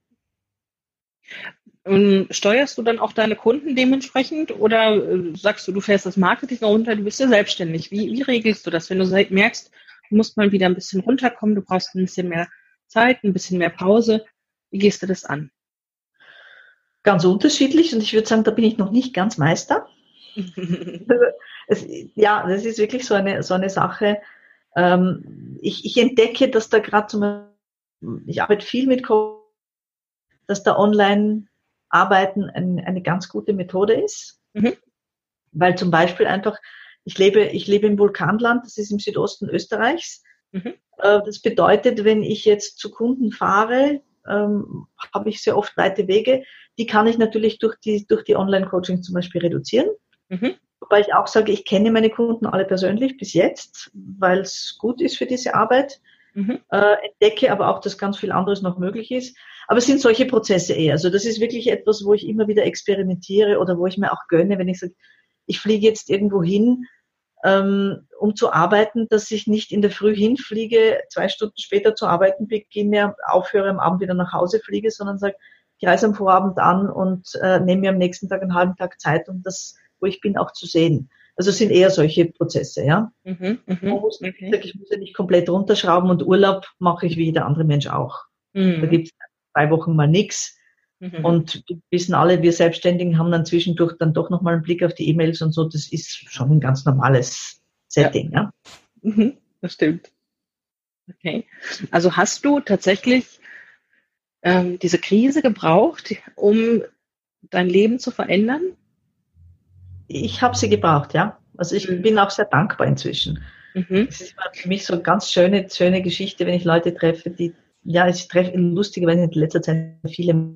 Ähm, 1.85 2.27
steuerst 2.29 2.77
du 2.77 2.81
dann 2.81 2.99
auch 2.99 3.11
deine 3.11 3.35
Kunden 3.35 3.75
dementsprechend 3.75 4.57
oder 4.57 4.95
äh, 4.95 5.35
sagst 5.35 5.67
du, 5.67 5.71
du 5.71 5.81
fährst 5.81 6.05
das 6.05 6.15
Marketing 6.15 6.59
runter, 6.59 6.95
du 6.95 7.03
bist 7.03 7.19
ja 7.19 7.27
selbstständig? 7.27 7.91
Wie, 7.91 8.11
wie 8.11 8.21
regelst 8.21 8.65
du 8.65 8.71
das, 8.71 8.89
wenn 8.89 8.99
du 8.99 9.05
merkst, 9.29 9.71
du 10.09 10.15
musst 10.15 10.37
mal 10.37 10.51
wieder 10.51 10.67
ein 10.67 10.75
bisschen 10.75 11.01
runterkommen, 11.01 11.55
du 11.55 11.61
brauchst 11.61 11.93
ein 11.95 12.05
bisschen 12.05 12.29
mehr 12.29 12.47
Zeit, 12.87 13.23
ein 13.23 13.33
bisschen 13.33 13.57
mehr 13.57 13.69
Pause? 13.69 14.25
Wie 14.71 14.77
gehst 14.77 15.03
du 15.03 15.07
das 15.07 15.25
an? 15.25 15.51
Ganz 17.03 17.25
unterschiedlich 17.25 17.93
und 17.93 18.01
ich 18.01 18.13
würde 18.13 18.27
sagen, 18.27 18.45
da 18.45 18.51
bin 18.51 18.63
ich 18.63 18.77
noch 18.77 18.91
nicht 18.91 19.13
ganz 19.13 19.37
Meister. 19.37 19.87
es, 21.67 21.85
ja, 22.15 22.47
das 22.47 22.63
ist 22.63 22.79
wirklich 22.79 23.05
so 23.05 23.13
eine, 23.13 23.43
so 23.43 23.55
eine 23.55 23.69
Sache. 23.69 24.21
Ähm, 24.75 25.57
ich, 25.61 25.83
ich 25.83 25.97
entdecke, 25.97 26.49
dass 26.49 26.69
da 26.69 26.79
gerade 26.79 27.07
zum 27.07 27.19
Beispiel 27.19 27.53
ich 28.25 28.41
arbeite 28.41 28.65
viel 28.65 28.87
mit 28.87 29.03
Coach, 29.03 29.41
dass 30.47 30.63
da 30.63 30.77
Online-Arbeiten 30.77 31.49
ein, 31.93 32.79
eine 32.79 33.01
ganz 33.01 33.29
gute 33.29 33.53
Methode 33.53 33.93
ist. 33.93 34.39
Mhm. 34.53 34.73
Weil 35.51 35.77
zum 35.77 35.91
Beispiel 35.91 36.25
einfach, 36.25 36.57
ich 37.05 37.17
lebe, 37.17 37.45
ich 37.45 37.67
lebe 37.67 37.88
im 37.88 38.00
Vulkanland, 38.00 38.65
das 38.65 38.77
ist 38.77 38.91
im 38.91 39.00
Südosten 39.00 39.50
Österreichs. 39.50 40.23
Mhm. 40.51 40.73
Äh, 40.97 41.19
das 41.25 41.41
bedeutet, 41.41 42.03
wenn 42.03 42.23
ich 42.23 42.45
jetzt 42.45 42.79
zu 42.79 42.91
Kunden 42.91 43.31
fahre, 43.31 44.01
ähm, 44.27 44.88
habe 45.13 45.29
ich 45.29 45.43
sehr 45.43 45.57
oft 45.57 45.75
weite 45.77 46.07
Wege. 46.07 46.43
Die 46.77 46.85
kann 46.85 47.07
ich 47.07 47.17
natürlich 47.17 47.59
durch 47.59 47.75
die, 47.79 48.07
durch 48.07 48.23
die 48.23 48.35
Online-Coaching 48.35 49.03
zum 49.03 49.13
Beispiel 49.13 49.41
reduzieren. 49.41 49.89
Mhm. 50.29 50.55
Wobei 50.79 51.01
ich 51.01 51.13
auch 51.13 51.27
sage, 51.27 51.51
ich 51.51 51.65
kenne 51.65 51.91
meine 51.91 52.09
Kunden 52.09 52.45
alle 52.45 52.65
persönlich 52.65 53.17
bis 53.17 53.33
jetzt, 53.33 53.91
weil 53.93 54.39
es 54.39 54.77
gut 54.79 55.01
ist 55.01 55.17
für 55.17 55.25
diese 55.25 55.53
Arbeit 55.53 56.01
mhm. 56.33 56.59
äh, 56.71 56.95
entdecke, 57.05 57.51
aber 57.51 57.69
auch, 57.69 57.79
dass 57.79 57.97
ganz 57.97 58.17
viel 58.17 58.31
anderes 58.31 58.62
noch 58.62 58.77
möglich 58.77 59.12
ist. 59.12 59.38
Aber 59.67 59.77
es 59.77 59.86
sind 59.86 60.01
solche 60.01 60.25
Prozesse 60.25 60.74
eher. 60.74 60.93
Also 60.93 61.10
das 61.10 61.25
ist 61.25 61.39
wirklich 61.39 61.67
etwas, 61.67 62.03
wo 62.05 62.13
ich 62.13 62.27
immer 62.27 62.48
wieder 62.48 62.65
experimentiere 62.65 63.60
oder 63.60 63.77
wo 63.77 63.88
ich 63.88 63.98
mir 63.98 64.12
auch 64.12 64.27
gönne, 64.27 64.58
wenn 64.58 64.67
ich 64.67 64.79
sage, 64.79 64.93
ich 65.46 65.60
fliege 65.60 65.88
jetzt 65.88 66.10
irgendwo 66.10 66.41
hin, 66.43 66.86
ähm, 67.43 68.08
um 68.20 68.36
zu 68.36 68.51
arbeiten, 68.51 69.08
dass 69.10 69.29
ich 69.32 69.48
nicht 69.48 69.72
in 69.72 69.82
der 69.82 69.91
Früh 69.91 70.15
hinfliege, 70.15 71.01
zwei 71.10 71.27
Stunden 71.27 71.58
später 71.58 71.96
zu 71.96 72.08
arbeiten 72.08 72.48
beginne, 72.48 73.15
aufhöre, 73.27 73.70
am 73.70 73.79
Abend 73.79 74.01
wieder 74.01 74.13
nach 74.13 74.34
Hause 74.34 74.60
fliege, 74.60 74.91
sondern 74.91 75.17
sage, 75.17 75.36
ich 75.79 75.88
reise 75.88 76.05
am 76.05 76.15
Vorabend 76.15 76.58
an 76.60 76.89
und 76.89 77.27
äh, 77.41 77.60
nehme 77.60 77.82
mir 77.82 77.89
am 77.89 77.98
nächsten 77.98 78.29
Tag 78.29 78.41
einen 78.41 78.53
halben 78.53 78.75
Tag 78.77 79.01
Zeit, 79.01 79.27
um 79.27 79.43
das, 79.43 79.75
wo 80.00 80.05
ich 80.05 80.22
bin, 80.22 80.38
auch 80.38 80.53
zu 80.53 80.65
sehen. 80.65 81.10
Also 81.36 81.50
es 81.50 81.58
sind 81.58 81.72
eher 81.72 81.89
solche 81.89 82.25
Prozesse, 82.25 82.86
ja. 82.86 83.12
Mhm, 83.24 83.60
mh, 83.65 83.77
muss, 83.82 84.22
okay. 84.22 84.51
Ich 84.63 84.75
muss 84.75 84.89
ja 84.91 84.98
nicht 84.98 85.15
komplett 85.15 85.50
runterschrauben 85.50 86.10
und 86.10 86.25
Urlaub 86.25 86.67
mache 86.79 87.08
ich 87.08 87.17
wie 87.17 87.25
jeder 87.25 87.46
andere 87.46 87.65
Mensch 87.65 87.88
auch. 87.88 88.25
Mhm. 88.53 88.82
Da 88.82 88.88
gibt 88.88 89.08
es 89.08 89.13
drei 89.53 89.69
Wochen 89.69 89.95
mal 89.95 90.07
nichts. 90.07 90.57
Mhm. 91.00 91.25
Und 91.25 91.63
wissen 91.89 92.13
alle, 92.13 92.41
wir 92.41 92.53
Selbstständigen 92.53 93.17
haben 93.17 93.31
dann 93.31 93.45
zwischendurch 93.45 93.98
dann 93.98 94.13
doch 94.13 94.29
nochmal 94.29 94.53
einen 94.53 94.63
Blick 94.63 94.83
auf 94.83 94.93
die 94.93 95.10
E-Mails 95.10 95.41
und 95.41 95.51
so. 95.51 95.65
Das 95.65 95.91
ist 95.91 96.31
schon 96.31 96.51
ein 96.51 96.60
ganz 96.60 96.86
normales 96.86 97.62
Setting, 97.88 98.31
ja. 98.31 98.41
ja? 98.41 98.53
Mhm, 99.01 99.38
das 99.62 99.74
stimmt. 99.74 100.12
Okay. 101.10 101.45
Also 101.91 102.15
hast 102.15 102.45
du 102.45 102.62
tatsächlich 102.62 103.39
ähm, 104.41 104.79
diese 104.79 104.98
Krise 104.98 105.41
gebraucht, 105.41 106.15
um 106.36 106.83
dein 107.41 107.67
Leben 107.67 108.00
zu 108.00 108.12
verändern? 108.12 108.62
ich 110.07 110.41
habe 110.41 110.55
sie 110.55 110.69
gebraucht, 110.69 111.13
ja. 111.13 111.38
Also 111.57 111.75
ich 111.75 111.89
mhm. 111.89 112.01
bin 112.01 112.19
auch 112.19 112.29
sehr 112.29 112.45
dankbar 112.45 112.88
inzwischen. 112.88 113.43
Mhm. 113.74 114.07
Es 114.10 114.22
ist 114.22 114.36
für 114.53 114.67
mich 114.67 114.86
so 114.86 114.93
eine 114.93 115.03
ganz 115.03 115.31
schöne, 115.31 115.67
schöne 115.69 116.01
Geschichte, 116.01 116.45
wenn 116.45 116.53
ich 116.53 116.63
Leute 116.63 116.93
treffe, 116.93 117.29
die, 117.29 117.53
ja, 117.83 118.07
ich 118.07 118.27
treffe 118.27 118.57
lustigerweise 118.57 119.23
in 119.23 119.31
letzter 119.31 119.61
Zeit 119.61 119.97
viele, 120.07 120.55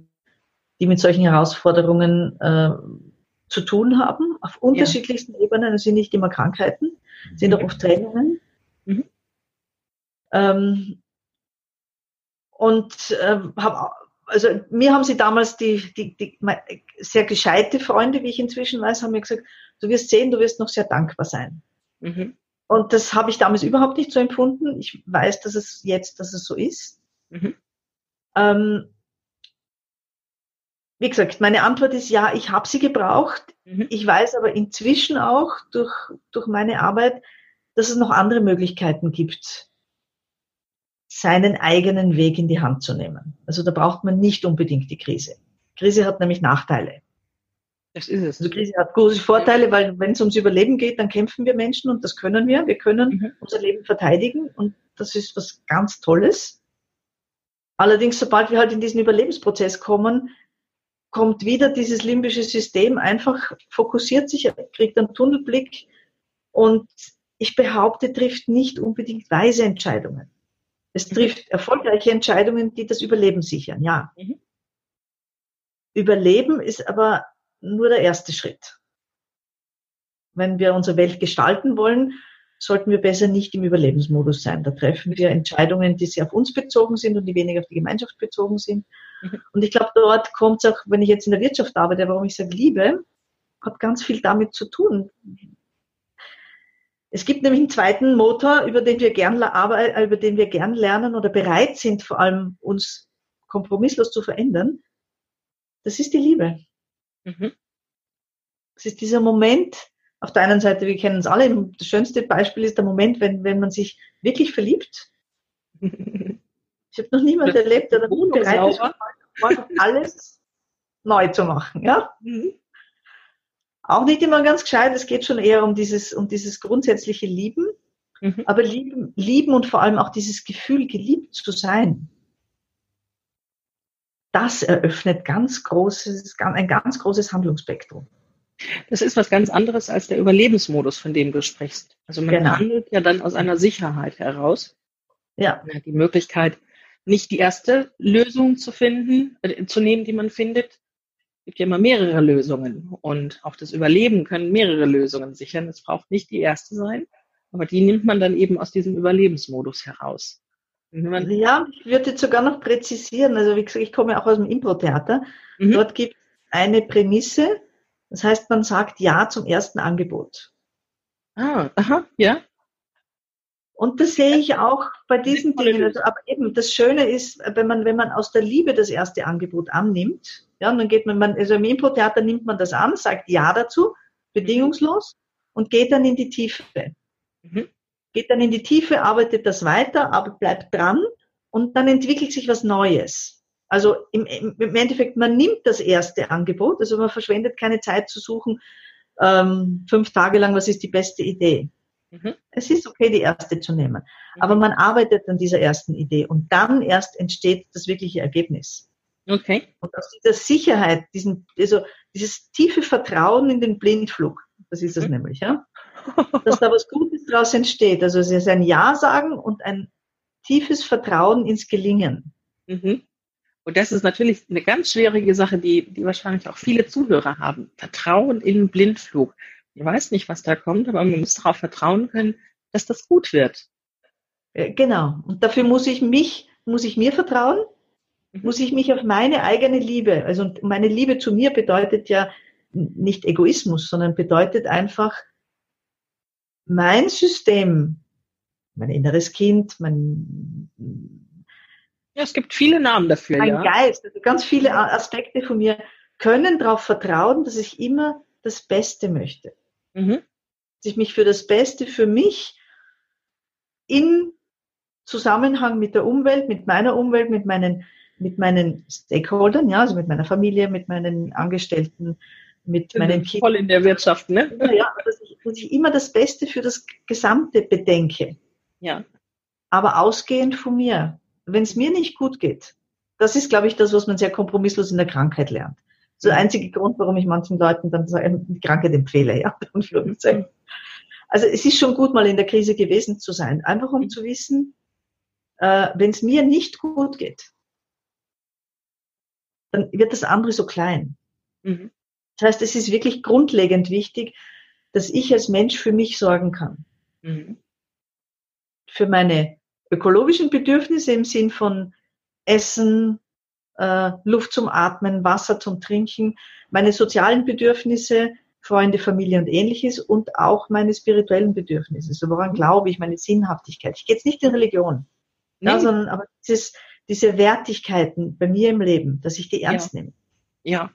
die 0.80 0.88
mit 0.88 1.00
solchen 1.00 1.24
Herausforderungen 1.24 2.40
äh, 2.40 2.72
zu 3.50 3.62
tun 3.62 4.00
haben, 4.00 4.38
auf 4.42 4.58
unterschiedlichsten 4.58 5.34
ja. 5.34 5.40
Ebenen. 5.40 5.74
Es 5.74 5.84
sind 5.84 5.96
nicht 5.96 6.14
immer 6.14 6.30
Krankheiten, 6.30 6.98
sind 7.36 7.54
auch 7.54 7.64
oft 7.64 7.80
Trennungen. 7.80 8.40
Mhm. 8.86 9.04
Ähm, 10.32 11.02
und 12.52 13.12
äh, 13.22 13.40
habe 13.58 13.92
also 14.28 14.50
mir 14.70 14.94
haben 14.94 15.06
sie 15.06 15.18
damals 15.18 15.58
die, 15.58 15.94
die, 15.96 16.16
die 16.18 16.38
sehr 17.00 17.24
gescheite 17.24 17.80
Freunde, 17.80 18.22
wie 18.24 18.30
ich 18.30 18.40
inzwischen 18.40 18.82
weiß, 18.82 19.02
haben 19.02 19.12
mir 19.12 19.22
gesagt, 19.22 19.44
du 19.80 19.88
wirst 19.88 20.10
sehen, 20.10 20.32
du 20.32 20.40
wirst 20.40 20.60
noch 20.60 20.68
sehr 20.68 20.84
dankbar 20.84 21.26
sein. 21.26 21.62
Mhm. 22.02 22.36
Und 22.68 22.92
das 22.92 23.14
habe 23.14 23.30
ich 23.30 23.38
damals 23.38 23.64
überhaupt 23.64 23.98
nicht 23.98 24.12
so 24.12 24.20
empfunden. 24.20 24.78
Ich 24.80 25.02
weiß, 25.06 25.40
dass 25.42 25.56
es 25.56 25.82
jetzt, 25.84 26.20
dass 26.20 26.34
es 26.34 26.44
so 26.44 26.56
ist. 26.56 27.00
Mhm. 27.30 27.56
Ähm, 28.36 28.94
wie 31.00 31.10
gesagt, 31.10 31.42
meine 31.42 31.64
Antwort 31.64 31.94
ist 31.94 32.10
ja, 32.10 32.34
ich 32.34 32.50
habe 32.50 32.68
sie 32.68 32.80
gebraucht. 32.80 33.56
Mhm. 33.66 33.88
Ich 33.90 34.06
weiß 34.06 34.36
aber 34.36 34.56
inzwischen 34.56 35.18
auch 35.18 35.52
durch, 35.72 35.94
durch 36.32 36.48
meine 36.48 36.82
Arbeit, 36.82 37.22
dass 37.76 37.90
es 37.90 37.98
noch 37.98 38.10
andere 38.10 38.42
Möglichkeiten 38.42 39.12
gibt, 39.12 39.70
seinen 41.08 41.56
eigenen 41.56 42.16
Weg 42.16 42.38
in 42.38 42.48
die 42.48 42.60
Hand 42.60 42.84
zu 42.84 42.96
nehmen. 42.96 43.38
Also 43.46 43.64
da 43.64 43.72
braucht 43.72 44.04
man 44.04 44.20
nicht 44.20 44.46
unbedingt 44.46 44.90
die 44.90 44.98
Krise. 44.98 45.36
Krise 45.78 46.06
hat 46.06 46.20
nämlich 46.20 46.42
Nachteile. 46.42 47.02
Das 47.94 48.08
ist 48.08 48.22
es. 48.22 48.40
Also 48.42 48.52
Krise 48.52 48.74
hat 48.78 48.94
große 48.94 49.20
Vorteile, 49.20 49.72
weil 49.72 49.98
wenn 50.00 50.12
es 50.12 50.22
ums 50.22 50.36
Überleben 50.36 50.78
geht, 50.78 51.00
dann 51.00 51.10
kämpfen 51.10 51.46
wir 51.46 51.56
Menschen 51.56 51.90
und 51.90 52.04
das 52.04 52.16
können 52.16 52.48
wir. 52.48 52.68
Wir 52.68 52.78
können 52.78 53.10
mhm. 53.10 53.32
unser 53.40 53.60
Leben 53.60 53.86
verteidigen 53.86 54.50
und 54.56 54.76
das 54.96 55.16
ist 55.16 55.36
was 55.36 55.64
ganz 55.68 56.00
Tolles. 56.00 56.62
Allerdings, 57.78 58.20
sobald 58.20 58.50
wir 58.50 58.58
halt 58.58 58.74
in 58.74 58.82
diesen 58.82 59.00
Überlebensprozess 59.00 59.80
kommen, 59.80 60.36
kommt 61.12 61.46
wieder 61.46 61.70
dieses 61.70 62.04
limbische 62.04 62.44
System 62.44 62.98
einfach, 62.98 63.54
fokussiert 63.70 64.30
sich, 64.30 64.52
kriegt 64.74 64.98
einen 64.98 65.14
Tunnelblick 65.14 65.88
und 66.52 66.90
ich 67.38 67.56
behaupte, 67.56 68.12
trifft 68.14 68.48
nicht 68.48 68.80
unbedingt 68.80 69.30
weise 69.30 69.64
Entscheidungen. 69.64 70.32
Es 70.94 71.10
mhm. 71.10 71.16
trifft 71.16 71.50
erfolgreiche 71.50 72.12
Entscheidungen, 72.12 72.74
die 72.74 72.88
das 72.88 73.02
Überleben 73.02 73.42
sichern, 73.42 73.84
ja. 73.84 74.12
Mhm. 74.18 74.42
Überleben 75.94 76.60
ist 76.60 76.88
aber 76.88 77.26
nur 77.60 77.90
der 77.90 78.02
erste 78.02 78.34
Schritt. 78.34 78.80
Wenn 80.34 80.60
wir 80.60 80.76
unsere 80.76 80.98
Welt 80.98 81.20
gestalten 81.20 81.78
wollen, 81.78 82.14
sollten 82.60 82.92
wir 82.92 83.00
besser 83.00 83.28
nicht 83.28 83.54
im 83.56 83.64
Überlebensmodus 83.64 84.42
sein. 84.42 84.64
Da 84.64 84.72
treffen 84.72 85.18
wir 85.18 85.30
Entscheidungen, 85.30 85.98
die 85.98 86.08
sehr 86.08 86.26
auf 86.26 86.34
uns 86.34 86.54
bezogen 86.54 86.98
sind 86.98 87.18
und 87.18 87.26
die 87.26 87.36
weniger 87.36 87.62
auf 87.62 87.68
die 87.68 87.76
Gemeinschaft 87.76 88.18
bezogen 88.18 88.58
sind. 88.58 88.86
Mhm. 89.22 89.42
Und 89.54 89.64
ich 89.64 89.72
glaube, 89.72 89.92
dort 89.96 90.34
kommt 90.34 90.64
es 90.64 90.72
auch, 90.72 90.78
wenn 90.86 91.02
ich 91.02 91.10
jetzt 91.10 91.28
in 91.28 91.32
der 91.32 91.42
Wirtschaft 91.42 91.76
arbeite, 91.76 92.08
warum 92.08 92.26
ich 92.26 92.36
sage 92.36 92.50
Liebe, 92.50 93.04
hat 93.62 93.80
ganz 93.80 94.04
viel 94.04 94.22
damit 94.22 94.54
zu 94.54 94.70
tun. 94.70 95.10
Es 97.10 97.26
gibt 97.26 97.44
nämlich 97.44 97.62
einen 97.62 97.70
zweiten 97.70 98.16
Motor, 98.16 98.64
über 98.64 98.82
den 98.82 99.00
wir 99.00 99.14
gern, 99.14 99.42
äh, 99.42 100.04
über 100.04 100.18
den 100.18 100.38
wir 100.38 100.48
gern 100.48 100.74
lernen 100.74 101.16
oder 101.16 101.30
bereit 101.30 101.78
sind, 101.78 102.04
vor 102.04 102.20
allem 102.20 102.58
uns 102.60 103.08
kompromisslos 103.48 104.12
zu 104.12 104.22
verändern. 104.22 104.84
Das 105.84 106.00
ist 106.00 106.14
die 106.14 106.18
Liebe. 106.18 106.60
Mhm. 107.24 107.54
Das 108.76 108.86
ist 108.86 109.02
dieser 109.02 109.22
Moment, 109.22 109.90
auf 110.20 110.34
der 110.34 110.44
einen 110.44 110.60
Seite, 110.60 110.88
wir 110.88 110.98
kennen 110.98 111.18
es 111.18 111.28
alle, 111.28 111.70
das 111.78 111.88
schönste 111.88 112.24
Beispiel 112.24 112.64
ist 112.64 112.78
der 112.78 112.86
Moment, 112.86 113.20
wenn, 113.20 113.44
wenn 113.44 113.60
man 113.60 113.72
sich 113.72 114.00
wirklich 114.22 114.54
verliebt. 114.54 115.12
Ich 115.80 117.00
habe 117.00 117.10
noch 117.12 117.22
niemanden 117.22 117.56
erlebt, 117.56 117.92
der 117.92 118.00
bereit 118.00 118.72
ist, 118.74 118.82
alles 119.78 120.42
neu 121.04 121.28
zu 121.28 121.44
machen. 121.44 121.84
Ja? 121.84 122.12
Mhm. 122.22 122.54
Auch 123.84 124.06
nicht 124.06 124.22
immer 124.24 124.42
ganz 124.42 124.64
gescheit, 124.64 124.96
es 124.96 125.06
geht 125.06 125.24
schon 125.24 125.38
eher 125.38 125.64
um 125.64 125.76
dieses, 125.76 126.14
um 126.14 126.28
dieses 126.28 126.60
grundsätzliche 126.60 127.28
Lieben. 127.28 127.68
Mhm. 128.20 128.44
Aber 128.48 128.64
lieben, 128.64 129.14
lieben 129.16 129.54
und 129.54 129.68
vor 129.68 129.82
allem 129.82 130.00
auch 130.00 130.10
dieses 130.10 130.44
Gefühl, 130.44 130.88
geliebt 130.88 131.36
zu 131.36 131.52
sein, 131.52 132.10
das 134.32 134.64
eröffnet 134.64 135.24
ganz 135.24 135.64
großes, 135.64 136.36
ein 136.40 136.68
ganz 136.68 137.00
großes 137.00 137.32
Handlungsspektrum. 137.32 138.08
Das 138.90 139.02
ist 139.02 139.16
was 139.16 139.30
ganz 139.30 139.50
anderes 139.50 139.90
als 139.90 140.08
der 140.08 140.18
Überlebensmodus, 140.18 140.98
von 140.98 141.14
dem 141.14 141.32
du 141.32 141.42
sprichst. 141.42 141.98
Also 142.08 142.22
man 142.22 142.36
genau. 142.36 142.52
handelt 142.52 142.88
ja 142.92 143.02
dann 143.02 143.22
aus 143.22 143.36
einer 143.36 143.58
Sicherheit 143.58 144.20
heraus. 144.20 144.76
Ja. 145.36 145.62
Man 145.66 145.76
hat 145.76 145.86
die 145.86 145.92
Möglichkeit, 145.92 146.58
nicht 147.06 147.32
die 147.32 147.38
erste 147.38 147.92
Lösung 147.98 148.58
zu 148.58 148.72
finden, 148.72 149.38
äh, 149.42 149.66
zu 149.66 149.80
nehmen, 149.80 150.04
die 150.04 150.14
man 150.14 150.30
findet. 150.30 150.80
Es 151.40 151.46
gibt 151.46 151.60
ja 151.60 151.66
immer 151.66 151.78
mehrere 151.78 152.20
Lösungen. 152.20 152.90
Und 153.02 153.40
auch 153.44 153.56
das 153.56 153.72
Überleben 153.72 154.26
können 154.26 154.52
mehrere 154.52 154.86
Lösungen 154.86 155.34
sichern. 155.34 155.68
Es 155.70 155.82
braucht 155.82 156.12
nicht 156.12 156.30
die 156.32 156.40
erste 156.40 156.76
sein, 156.76 157.08
aber 157.52 157.66
die 157.66 157.82
nimmt 157.82 158.04
man 158.04 158.20
dann 158.20 158.36
eben 158.36 158.60
aus 158.60 158.72
diesem 158.72 158.98
Überlebensmodus 158.98 159.86
heraus. 159.86 160.42
Ja, 160.92 161.68
ich 161.72 161.86
würde 161.86 162.12
jetzt 162.12 162.22
sogar 162.22 162.42
noch 162.42 162.60
präzisieren. 162.60 163.38
Also 163.38 163.56
wie 163.56 163.64
gesagt, 163.64 163.84
ich 163.84 163.94
komme 163.94 164.20
auch 164.20 164.26
aus 164.26 164.38
dem 164.38 164.50
Impro-Theater. 164.50 165.24
Mhm. 165.60 165.72
Dort 165.72 165.96
gibt 165.96 166.14
es 166.14 166.20
eine 166.52 166.82
Prämisse, 166.82 167.62
das 168.10 168.24
heißt, 168.24 168.50
man 168.50 168.64
sagt 168.64 169.00
Ja 169.00 169.30
zum 169.30 169.46
ersten 169.46 169.80
Angebot. 169.80 170.52
Ah, 171.36 171.70
aha, 171.76 172.06
ja. 172.18 172.42
Und 173.74 174.00
das 174.00 174.16
sehe 174.16 174.38
ich 174.38 174.56
auch 174.56 174.90
bei 175.08 175.20
diesen 175.20 175.56
Dingen. 175.56 175.84
Also, 175.84 176.02
aber 176.02 176.18
eben, 176.26 176.54
das 176.56 176.74
Schöne 176.74 177.08
ist, 177.08 177.40
wenn 177.54 177.68
man, 177.68 177.86
wenn 177.86 177.96
man 177.96 178.12
aus 178.12 178.32
der 178.32 178.42
Liebe 178.42 178.74
das 178.74 178.90
erste 178.90 179.28
Angebot 179.28 179.72
annimmt, 179.72 180.48
ja, 180.60 180.72
und 180.72 180.80
dann 180.80 180.88
geht 180.88 181.06
man, 181.06 181.20
man 181.20 181.36
also 181.36 181.54
im 181.54 181.64
Impro-Theater 181.64 182.22
nimmt 182.22 182.46
man 182.46 182.58
das 182.58 182.74
an, 182.74 182.96
sagt 182.96 183.30
Ja 183.30 183.54
dazu, 183.54 183.94
bedingungslos, 184.34 185.16
und 185.54 185.70
geht 185.70 185.92
dann 185.92 186.06
in 186.06 186.16
die 186.16 186.30
Tiefe. 186.30 186.64
Mhm. 187.44 187.70
Geht 188.14 188.32
dann 188.32 188.42
in 188.42 188.50
die 188.50 188.64
Tiefe, 188.64 189.04
arbeitet 189.04 189.46
das 189.46 189.64
weiter, 189.64 190.12
aber 190.12 190.32
bleibt 190.32 190.74
dran, 190.74 191.00
und 191.52 191.76
dann 191.78 191.88
entwickelt 191.88 192.32
sich 192.32 192.48
was 192.48 192.64
Neues. 192.64 193.37
Also 193.70 193.96
im, 194.12 194.26
im 194.26 194.76
Endeffekt, 194.76 195.18
man 195.18 195.36
nimmt 195.36 195.60
das 195.66 195.80
erste 195.80 196.32
Angebot, 196.32 196.80
also 196.80 196.98
man 196.98 197.10
verschwendet 197.10 197.60
keine 197.60 197.80
Zeit 197.80 198.10
zu 198.10 198.20
suchen, 198.20 198.60
ähm, 199.20 199.86
fünf 199.90 200.12
Tage 200.12 200.38
lang, 200.40 200.56
was 200.56 200.68
ist 200.68 200.84
die 200.84 200.88
beste 200.88 201.24
Idee. 201.24 201.70
Mhm. 202.12 202.36
Es 202.52 202.70
ist 202.70 202.88
okay, 202.88 203.10
die 203.10 203.22
erste 203.22 203.60
zu 203.60 203.74
nehmen. 203.74 204.04
Mhm. 204.36 204.42
Aber 204.42 204.56
man 204.56 204.72
arbeitet 204.72 205.28
an 205.28 205.38
dieser 205.38 205.60
ersten 205.60 205.94
Idee 205.94 206.26
und 206.26 206.52
dann 206.52 206.82
erst 206.82 207.20
entsteht 207.20 207.68
das 207.74 207.88
wirkliche 207.88 208.22
Ergebnis. 208.22 208.90
Okay. 209.30 209.76
Und 209.80 209.96
aus 209.98 210.10
dieser 210.12 210.34
Sicherheit, 210.34 211.04
diesen, 211.14 211.46
also 211.60 211.82
dieses 212.16 212.50
tiefe 212.52 212.82
Vertrauen 212.82 213.50
in 213.50 213.60
den 213.60 213.78
Blindflug, 213.78 214.42
das 214.70 214.82
ist 214.82 214.96
es 214.96 215.06
mhm. 215.06 215.16
nämlich, 215.16 215.42
ja, 215.42 215.66
dass 216.46 216.60
da 216.60 216.72
was 216.72 216.88
Gutes 216.88 217.26
daraus 217.26 217.54
entsteht. 217.54 218.02
Also 218.04 218.20
es 218.20 218.32
ist 218.32 218.48
ein 218.48 218.64
Ja 218.64 218.96
sagen 218.96 219.38
und 219.38 219.64
ein 219.66 219.92
tiefes 220.46 220.86
Vertrauen 220.86 221.46
ins 221.46 221.68
Gelingen. 221.68 222.34
Mhm. 222.68 223.04
Und 223.68 223.76
das 223.76 223.92
ist 223.92 224.04
natürlich 224.04 224.46
eine 224.50 224.62
ganz 224.62 224.94
schwierige 224.94 225.36
Sache, 225.36 225.58
die, 225.58 225.92
die 225.92 226.06
wahrscheinlich 226.06 226.48
auch 226.48 226.56
viele 226.56 226.88
Zuhörer 226.88 227.38
haben. 227.38 227.70
Vertrauen 227.76 228.40
in 228.40 228.70
Blindflug. 228.70 229.36
Ich 229.74 229.84
weiß 229.84 230.12
nicht, 230.12 230.30
was 230.30 230.42
da 230.42 230.56
kommt, 230.56 230.88
aber 230.88 231.04
man 231.04 231.20
muss 231.20 231.34
darauf 231.34 231.58
vertrauen 231.58 232.08
können, 232.08 232.36
dass 232.72 232.86
das 232.86 233.10
gut 233.10 233.34
wird. 233.34 233.68
Äh, 234.54 234.72
genau. 234.72 235.20
Und 235.28 235.44
dafür 235.44 235.66
muss 235.66 235.86
ich 235.86 236.02
mich, 236.02 236.48
muss 236.64 236.86
ich 236.86 236.96
mir 236.96 237.12
vertrauen, 237.12 237.60
mhm. 238.32 238.44
muss 238.44 238.58
ich 238.62 238.72
mich 238.72 238.94
auf 238.94 239.04
meine 239.04 239.44
eigene 239.44 239.80
Liebe, 239.80 240.24
also 240.24 240.54
meine 240.62 240.88
Liebe 240.88 241.18
zu 241.18 241.36
mir 241.36 241.52
bedeutet 241.52 242.08
ja 242.08 242.32
nicht 242.72 243.26
Egoismus, 243.26 243.90
sondern 243.90 244.16
bedeutet 244.16 244.66
einfach 244.66 245.14
mein 246.66 247.10
System, 247.10 247.98
mein 248.76 248.92
inneres 248.92 249.34
Kind, 249.34 249.78
mein 249.82 250.70
ja, 252.18 252.24
es 252.24 252.34
gibt 252.34 252.52
viele 252.52 252.80
Namen 252.80 253.10
dafür. 253.10 253.40
Ein 253.40 253.48
ja. 253.48 253.62
Geist, 253.62 254.04
also 254.04 254.20
ganz 254.20 254.44
viele 254.44 254.74
Aspekte 254.74 255.44
von 255.44 255.60
mir 255.60 255.78
können 256.18 256.58
darauf 256.58 256.82
vertrauen, 256.82 257.44
dass 257.44 257.58
ich 257.58 257.80
immer 257.80 258.26
das 258.42 258.64
Beste 258.64 259.08
möchte. 259.08 259.54
Mhm. 259.94 260.24
Dass 260.78 260.86
ich 260.86 260.98
mich 260.98 261.14
für 261.14 261.26
das 261.26 261.46
Beste 261.46 261.86
für 261.86 262.08
mich 262.08 262.60
in 263.86 264.34
Zusammenhang 265.06 265.78
mit 265.78 265.94
der 265.94 266.08
Umwelt, 266.08 266.50
mit 266.50 266.66
meiner 266.66 266.98
Umwelt, 266.98 267.30
mit 267.30 267.46
meinen, 267.46 267.86
mit 268.18 268.40
meinen 268.40 268.84
Stakeholdern, 268.90 269.70
ja, 269.70 269.82
also 269.82 269.96
mit 269.96 270.08
meiner 270.08 270.26
Familie, 270.26 270.70
mit 270.70 270.88
meinen 270.88 271.34
Angestellten, 271.34 272.18
mit 272.66 272.98
meinen 272.98 273.22
Kindern. 273.22 273.52
Voll 273.52 273.56
in 273.58 273.68
der 273.68 273.84
Wirtschaft, 273.84 274.32
ne? 274.32 274.58
Ja, 274.74 274.92
dass 275.06 275.22
ich, 275.22 275.38
dass 275.44 275.58
ich 275.60 275.72
immer 275.72 275.92
das 275.92 276.12
Beste 276.12 276.48
für 276.48 276.62
das 276.62 276.84
Gesamte 277.06 277.62
bedenke. 277.62 278.38
Ja. 278.80 279.06
Aber 279.70 280.02
ausgehend 280.02 280.56
von 280.56 280.76
mir 280.76 281.20
wenn 281.48 281.64
es 281.64 281.76
mir 281.76 281.92
nicht 281.92 282.18
gut 282.18 282.40
geht, 282.40 282.76
das 283.18 283.36
ist, 283.36 283.50
glaube 283.50 283.68
ich, 283.68 283.76
das, 283.76 283.94
was 283.94 284.06
man 284.06 284.18
sehr 284.18 284.32
kompromisslos 284.32 284.92
in 284.92 284.98
der 284.98 285.08
Krankheit 285.08 285.50
lernt. 285.50 285.78
Das 285.78 286.26
ist 286.26 286.26
der 286.26 286.38
einzige 286.38 286.70
Grund, 286.70 287.00
warum 287.00 287.18
ich 287.18 287.26
manchen 287.26 287.58
Leuten 287.58 287.90
dann 287.90 288.06
die 288.48 288.60
Krankheit 288.60 288.94
empfehle, 288.94 289.40
ja. 289.40 289.58
Also 291.30 291.46
es 291.46 291.66
ist 291.66 291.78
schon 291.78 291.96
gut, 291.96 292.14
mal 292.14 292.28
in 292.28 292.38
der 292.38 292.46
Krise 292.46 292.76
gewesen 292.76 293.20
zu 293.20 293.32
sein, 293.32 293.64
einfach 293.66 293.92
um 293.92 294.10
zu 294.10 294.24
wissen, 294.24 294.76
äh, 295.58 295.90
wenn 295.96 296.12
es 296.12 296.22
mir 296.22 296.44
nicht 296.44 296.80
gut 296.80 297.18
geht, 297.18 297.52
dann 299.72 299.92
wird 299.92 300.14
das 300.14 300.24
andere 300.24 300.52
so 300.52 300.66
klein. 300.66 301.18
Mhm. 301.64 301.92
Das 302.38 302.50
heißt, 302.50 302.62
es 302.62 302.76
ist 302.76 302.92
wirklich 302.92 303.24
grundlegend 303.24 303.90
wichtig, 303.90 304.36
dass 304.94 305.10
ich 305.10 305.34
als 305.34 305.50
Mensch 305.50 305.78
für 305.78 305.92
mich 305.92 306.18
sorgen 306.18 306.52
kann. 306.52 306.86
Mhm. 307.22 307.58
Für 308.90 309.08
meine 309.08 309.57
ökologischen 309.92 310.50
Bedürfnisse 310.50 311.14
im 311.14 311.26
Sinn 311.26 311.50
von 311.50 311.94
Essen, 312.46 313.20
äh, 313.78 314.12
Luft 314.24 314.54
zum 314.54 314.70
Atmen, 314.70 315.24
Wasser 315.24 315.60
zum 315.60 315.82
Trinken, 315.82 316.36
meine 316.70 316.92
sozialen 316.92 317.46
Bedürfnisse, 317.46 318.32
Freunde, 318.62 319.00
Familie 319.00 319.40
und 319.40 319.48
ähnliches 319.48 320.00
und 320.00 320.36
auch 320.36 320.70
meine 320.70 320.94
spirituellen 320.94 321.54
Bedürfnisse. 321.54 322.14
So 322.14 322.30
woran 322.30 322.54
glaube 322.54 322.90
ich, 322.90 323.00
meine 323.00 323.18
Sinnhaftigkeit. 323.18 323.98
Ich 323.98 324.06
gehe 324.06 324.16
jetzt 324.16 324.26
nicht 324.26 324.44
in 324.44 324.52
Religion, 324.52 325.06
nee. 325.60 325.70
ja, 325.70 325.80
sondern 325.80 326.10
aber 326.10 326.26
dieses, 326.46 326.74
diese 327.08 327.38
Wertigkeiten 327.38 328.38
bei 328.38 328.48
mir 328.48 328.72
im 328.72 328.82
Leben, 328.82 329.22
dass 329.22 329.40
ich 329.40 329.50
die 329.50 329.62
ernst 329.62 329.94
ja. 329.94 330.02
nehme. 330.02 330.14
Ja, 330.64 330.92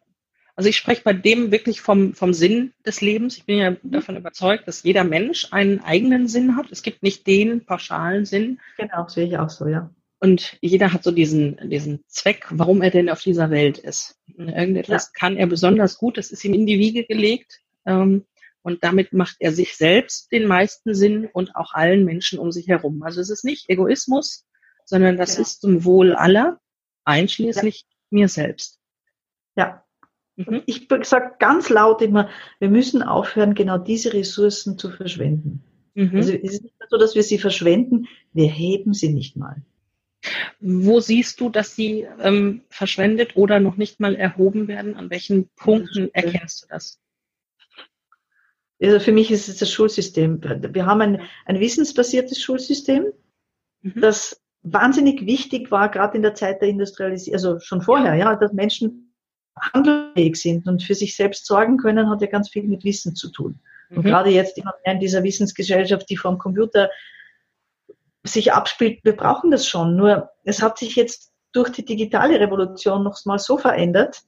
also 0.55 0.69
ich 0.69 0.77
spreche 0.77 1.03
bei 1.03 1.13
dem 1.13 1.51
wirklich 1.51 1.81
vom, 1.81 2.15
vom 2.15 2.35
Sinn 2.35 2.73
des 2.85 3.01
Lebens. 3.01 3.39
Ich 3.39 3.47
bin 3.47 3.59
ja 3.59 3.71
mhm. 3.71 3.79
davon 3.83 4.17
überzeugt, 4.17 4.69
dass 4.69 4.83
jeder 4.83 5.05
Mensch 5.05 5.49
einen 5.51 5.81
eigenen 5.81 6.29
Sinn 6.29 6.57
hat. 6.57 6.71
Es 6.71 6.83
gibt 6.83 7.03
nicht 7.03 7.27
den 7.27 7.65
pauschalen 7.65 8.27
Sinn. 8.27 8.61
Genau, 8.77 9.09
sehe 9.09 9.27
ich 9.27 9.39
auch 9.39 9.51
so, 9.51 9.67
ja. 9.67 9.91
Und 10.19 10.57
jeder 10.61 10.93
hat 10.93 11.03
so 11.03 11.11
diesen, 11.11 11.59
diesen 11.69 12.05
Zweck, 12.07 12.47
warum 12.51 12.81
er 12.81 12.91
denn 12.91 13.11
auf 13.11 13.23
dieser 13.23 13.51
Welt 13.51 13.79
ist. 13.79 14.21
Irgendetwas 14.37 15.07
ja. 15.07 15.19
kann 15.19 15.37
er 15.37 15.49
besonders 15.49 15.99
gut, 15.99 16.17
das 16.17 16.31
ist 16.31 16.45
ihm 16.45 16.55
in 16.55 16.67
die 16.67 16.79
Wiege 16.79 17.05
gelegt. 17.05 17.61
Ähm, 17.87 18.25
und 18.63 18.85
damit 18.85 19.13
macht 19.13 19.37
er 19.41 19.53
sich 19.53 19.77
selbst 19.77 20.31
den 20.31 20.47
meisten 20.47 20.95
Sinn 20.95 21.29
und 21.33 21.57
auch 21.57 21.75
allen 21.75 22.05
Menschen 22.05 22.39
um 22.39 22.53
sich 22.53 22.69
herum. 22.69 23.03
Also 23.03 23.21
es 23.21 23.31
ist 23.31 23.45
nicht 23.45 23.69
Egoismus, 23.69 24.47
sondern 24.85 25.17
das 25.17 25.37
ja. 25.37 25.43
ist 25.43 25.61
zum 25.63 25.85
Wohl 25.85 26.15
aller, 26.15 26.61
einschließlich 27.05 27.81
ja. 27.81 27.97
mir 28.11 28.29
selbst. 28.29 28.79
Ja, 29.57 29.82
Mhm. 30.37 30.63
Ich 30.67 30.89
sage 31.03 31.35
ganz 31.39 31.69
laut 31.69 32.03
immer, 32.03 32.29
wir 32.59 32.71
müssen 32.71 33.03
aufhören, 33.03 33.55
genau 33.55 33.79
diese 33.79 34.13
Ressourcen 34.13 34.79
zu 34.79 34.91
verschwenden. 34.91 35.63
Mhm. 35.95 36.17
Also 36.17 36.33
es 36.33 36.55
ist 36.55 36.63
nicht 36.65 36.75
so, 36.89 36.97
dass 36.97 37.15
wir 37.15 37.23
sie 37.23 37.39
verschwenden, 37.39 38.09
wir 38.33 38.49
heben 38.49 38.95
sie 38.95 39.13
nicht 39.13 39.37
mal. 39.37 39.63
Wo 40.61 41.01
siehst 41.01 41.41
du, 41.41 41.51
dass 41.51 41.75
sie 41.75 42.07
ähm, 42.21 42.63
verschwendet 42.69 43.37
oder 43.37 43.59
noch 43.61 43.77
nicht 43.77 43.99
mal 43.99 44.15
erhoben 44.15 44.69
werden? 44.69 44.97
An 44.97 45.11
welchen 45.11 45.49
Punkten 45.57 46.11
erkennst 46.13 46.63
du 46.63 46.67
das? 46.69 47.01
Also 48.81 49.01
für 49.01 49.13
mich 49.13 49.31
ist 49.31 49.49
es 49.49 49.59
das 49.59 49.71
Schulsystem. 49.71 50.41
Wir 50.43 50.87
haben 50.87 51.01
ein, 51.01 51.23
ein 51.45 51.61
wissensbasiertes 51.61 52.41
Schulsystem, 52.41 53.07
mhm. 53.83 54.01
das 54.01 54.41
wahnsinnig 54.63 55.27
wichtig 55.27 55.71
war, 55.71 55.89
gerade 55.89 56.17
in 56.17 56.23
der 56.23 56.35
Zeit 56.35 56.63
der 56.63 56.69
Industrialisierung, 56.69 57.35
also 57.35 57.59
schon 57.61 57.83
vorher, 57.83 58.15
ja, 58.15 58.35
dass 58.37 58.53
Menschen 58.53 59.12
handelsfähig 59.61 60.37
sind 60.37 60.67
und 60.67 60.83
für 60.83 60.95
sich 60.95 61.17
selbst 61.17 61.47
sorgen 61.47 61.77
können, 61.77 62.11
hat 62.11 62.21
ja 62.21 62.29
ganz 62.29 62.49
viel 62.49 62.65
mit 62.65 62.85
Wissen 62.85 63.15
zu 63.15 63.31
tun. 63.31 63.61
Mhm. 63.89 63.99
Und 63.99 64.05
gerade 64.05 64.31
jetzt 64.31 64.59
immer 64.59 64.75
mehr 64.85 64.95
in 64.95 65.01
dieser 65.01 65.23
Wissensgesellschaft, 65.23 66.09
die 66.09 66.17
vom 66.17 66.39
Computer 66.39 66.91
sich 68.25 68.53
abspielt, 68.53 69.01
wir 69.05 69.17
brauchen 69.17 69.51
das 69.51 69.67
schon. 69.67 69.97
Nur 69.97 70.31
es 70.45 70.63
hat 70.63 70.79
sich 70.79 70.97
jetzt 70.97 71.33
durch 71.53 71.71
die 71.71 71.85
digitale 71.85 72.41
Revolution 72.41 73.03
noch 73.03 73.23
mal 73.25 73.39
so 73.39 73.59
verändert, 73.59 74.23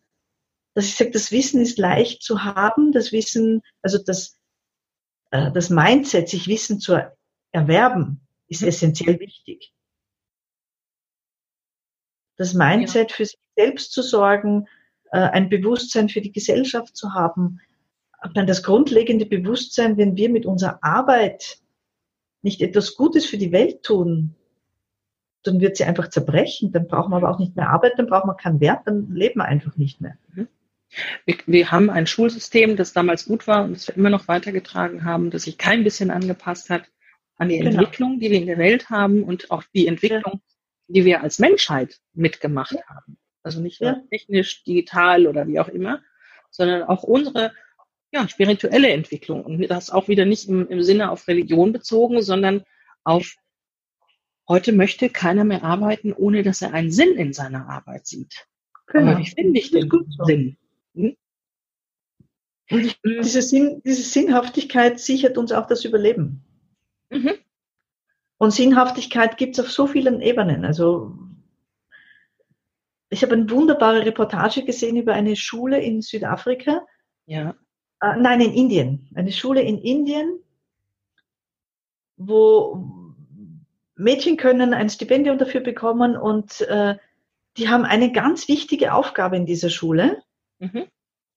dass 0.75 0.87
ich 0.87 0.97
sage, 0.97 1.13
das 1.13 1.31
Wissen 1.31 1.61
ist 1.61 1.79
leicht 1.79 2.23
zu 2.23 2.45
haben, 2.45 2.93
das 2.93 3.13
Wissen, 3.13 3.63
also 3.83 3.99
das, 3.99 4.39
äh, 5.31 5.51
das 5.53 5.71
Mindset, 5.71 6.29
sich 6.29 6.49
Wissen 6.49 6.81
zu 6.81 7.01
erwerben, 7.53 8.27
ist 8.49 8.63
mhm. 8.63 8.69
essentiell 8.69 9.21
wichtig. 9.21 9.73
Das 12.37 12.53
Mindset 12.53 13.11
ja. 13.11 13.17
für 13.17 13.27
sich 13.27 13.39
selbst 13.57 13.93
zu 13.93 14.03
sorgen, 14.03 14.67
ein 15.19 15.49
Bewusstsein 15.49 16.09
für 16.09 16.21
die 16.21 16.33
Gesellschaft 16.33 16.97
zu 16.97 17.15
haben, 17.15 17.61
dann 18.33 18.47
das 18.47 18.63
grundlegende 18.63 19.27
Bewusstsein, 19.27 19.97
wenn 19.97 20.17
wir 20.17 20.31
mit 20.31 20.47
unserer 20.47 20.79
Arbeit 20.83 21.59
nicht 22.43 22.63
etwas 22.63 22.97
Gutes 22.97 23.27
für 23.27 23.39
die 23.39 23.53
Welt 23.53 23.83
tun, 23.83 24.35
dann 25.43 25.61
wird 25.61 25.77
sie 25.77 25.85
einfach 25.85 26.09
zerbrechen. 26.09 26.73
Dann 26.73 26.89
brauchen 26.89 27.11
wir 27.11 27.17
aber 27.17 27.31
auch 27.31 27.39
nicht 27.39 27.57
mehr 27.57 27.69
Arbeit, 27.69 27.93
dann 27.97 28.07
brauchen 28.07 28.29
wir 28.29 28.35
keinen 28.35 28.61
Wert, 28.61 28.87
dann 28.87 29.11
leben 29.11 29.41
wir 29.41 29.45
einfach 29.45 29.77
nicht 29.77 30.01
mehr. 30.01 30.17
Mhm. 30.33 30.49
Wir, 31.27 31.37
wir, 31.47 31.71
haben 31.71 31.91
ein 31.91 32.07
Schulsystem, 32.07 32.77
das 32.77 32.93
damals 32.93 33.27
gut 33.27 33.47
war 33.47 33.65
und 33.65 33.75
das 33.75 33.89
wir 33.89 33.97
immer 33.97 34.11
noch 34.11 34.29
weitergetragen 34.29 35.05
haben, 35.05 35.31
das 35.31 35.43
sich 35.43 35.59
kein 35.59 35.85
bisschen 35.85 36.11
angepasst 36.11 36.71
hat 36.71 36.85
an 37.37 37.49
die 37.49 37.59
genau. 37.59 37.71
Entwicklung, 37.71 38.21
die 38.21 38.31
wir 38.31 38.39
in 38.39 38.47
der 38.47 38.59
Welt 38.59 38.91
haben 38.91 39.25
und 39.25 39.51
auch 39.51 39.65
die 39.75 39.87
Entwicklung, 39.87 40.41
die 40.87 41.05
wir 41.05 41.23
als 41.23 41.39
Menschheit 41.39 42.01
mitgemacht 42.13 42.73
ja. 42.73 42.87
haben. 42.87 43.19
Also 43.45 43.61
nicht 43.61 43.81
nur 43.81 43.91
ja. 43.91 44.03
technisch, 44.11 44.65
digital 44.65 45.27
oder 45.27 45.47
wie 45.47 45.61
auch 45.61 45.69
immer, 45.69 46.03
sondern 46.51 46.83
auch 46.83 47.03
unsere 47.03 47.53
ja, 48.13 48.27
spirituelle 48.29 48.89
Entwicklung. 48.91 49.45
Und 49.45 49.67
das 49.69 49.91
auch 49.91 50.09
wieder 50.09 50.25
nicht 50.25 50.49
im, 50.49 50.69
im 50.69 50.83
Sinne 50.83 51.11
auf 51.11 51.29
Religion 51.29 51.73
bezogen, 51.73 52.23
sondern 52.23 52.65
auf 53.05 53.37
heute 54.49 54.73
möchte 54.73 55.11
keiner 55.11 55.45
mehr 55.45 55.63
arbeiten, 55.63 56.13
ohne 56.13 56.43
dass 56.43 56.63
er 56.63 56.73
einen 56.73 56.91
Sinn 56.91 57.15
in 57.17 57.33
seiner 57.33 57.69
Arbeit 57.69 58.07
sieht. 58.07 58.47
Genau. 58.87 59.13
Aber 59.13 59.21
wie 59.21 59.27
finde 59.27 59.59
ich 59.59 59.71
den 59.71 59.91
so. 59.91 60.25
Sinn? 60.25 60.57
Hm? 60.95 61.17
Und 62.71 62.87
ich, 62.87 63.01
diese, 63.03 63.43
Sinn, 63.43 63.83
diese 63.85 64.03
Sinnhaftigkeit 64.03 64.99
sichert 64.99 65.37
uns 65.37 65.53
auch 65.53 65.67
das 65.67 65.85
Überleben. 65.85 66.45
Mhm. 67.11 67.35
Und 68.39 68.53
Sinnhaftigkeit 68.53 69.37
gibt 69.37 69.59
es 69.59 69.65
auf 69.65 69.71
so 69.71 69.87
vielen 69.87 70.21
Ebenen. 70.21 70.65
Also 70.65 71.19
ich 73.15 73.23
habe 73.23 73.35
eine 73.35 73.49
wunderbare 73.49 74.05
Reportage 74.05 74.65
gesehen 74.65 74.97
über 74.97 75.15
eine 75.15 75.37
Schule 75.37 75.81
in 75.81 76.03
Südafrika. 76.03 76.85
Ja. 77.27 77.55
Äh, 78.01 78.17
nein, 78.17 78.41
in 78.41 78.53
Indien. 78.53 79.09
Eine 79.15 79.31
Schule 79.31 79.63
in 79.63 79.79
Indien, 79.79 80.41
wo 82.17 82.85
Mädchen 83.95 84.37
können 84.37 84.75
ein 84.75 84.91
Stipendium 84.91 85.39
dafür 85.39 85.61
bekommen 85.61 86.17
und 86.17 86.61
äh, 86.63 86.97
die 87.57 87.69
haben 87.69 87.85
eine 87.85 88.11
ganz 88.11 88.49
wichtige 88.49 88.93
Aufgabe 88.93 89.37
in 89.37 89.47
dieser 89.47 89.71
Schule, 89.71 90.21
mhm. 90.59 90.87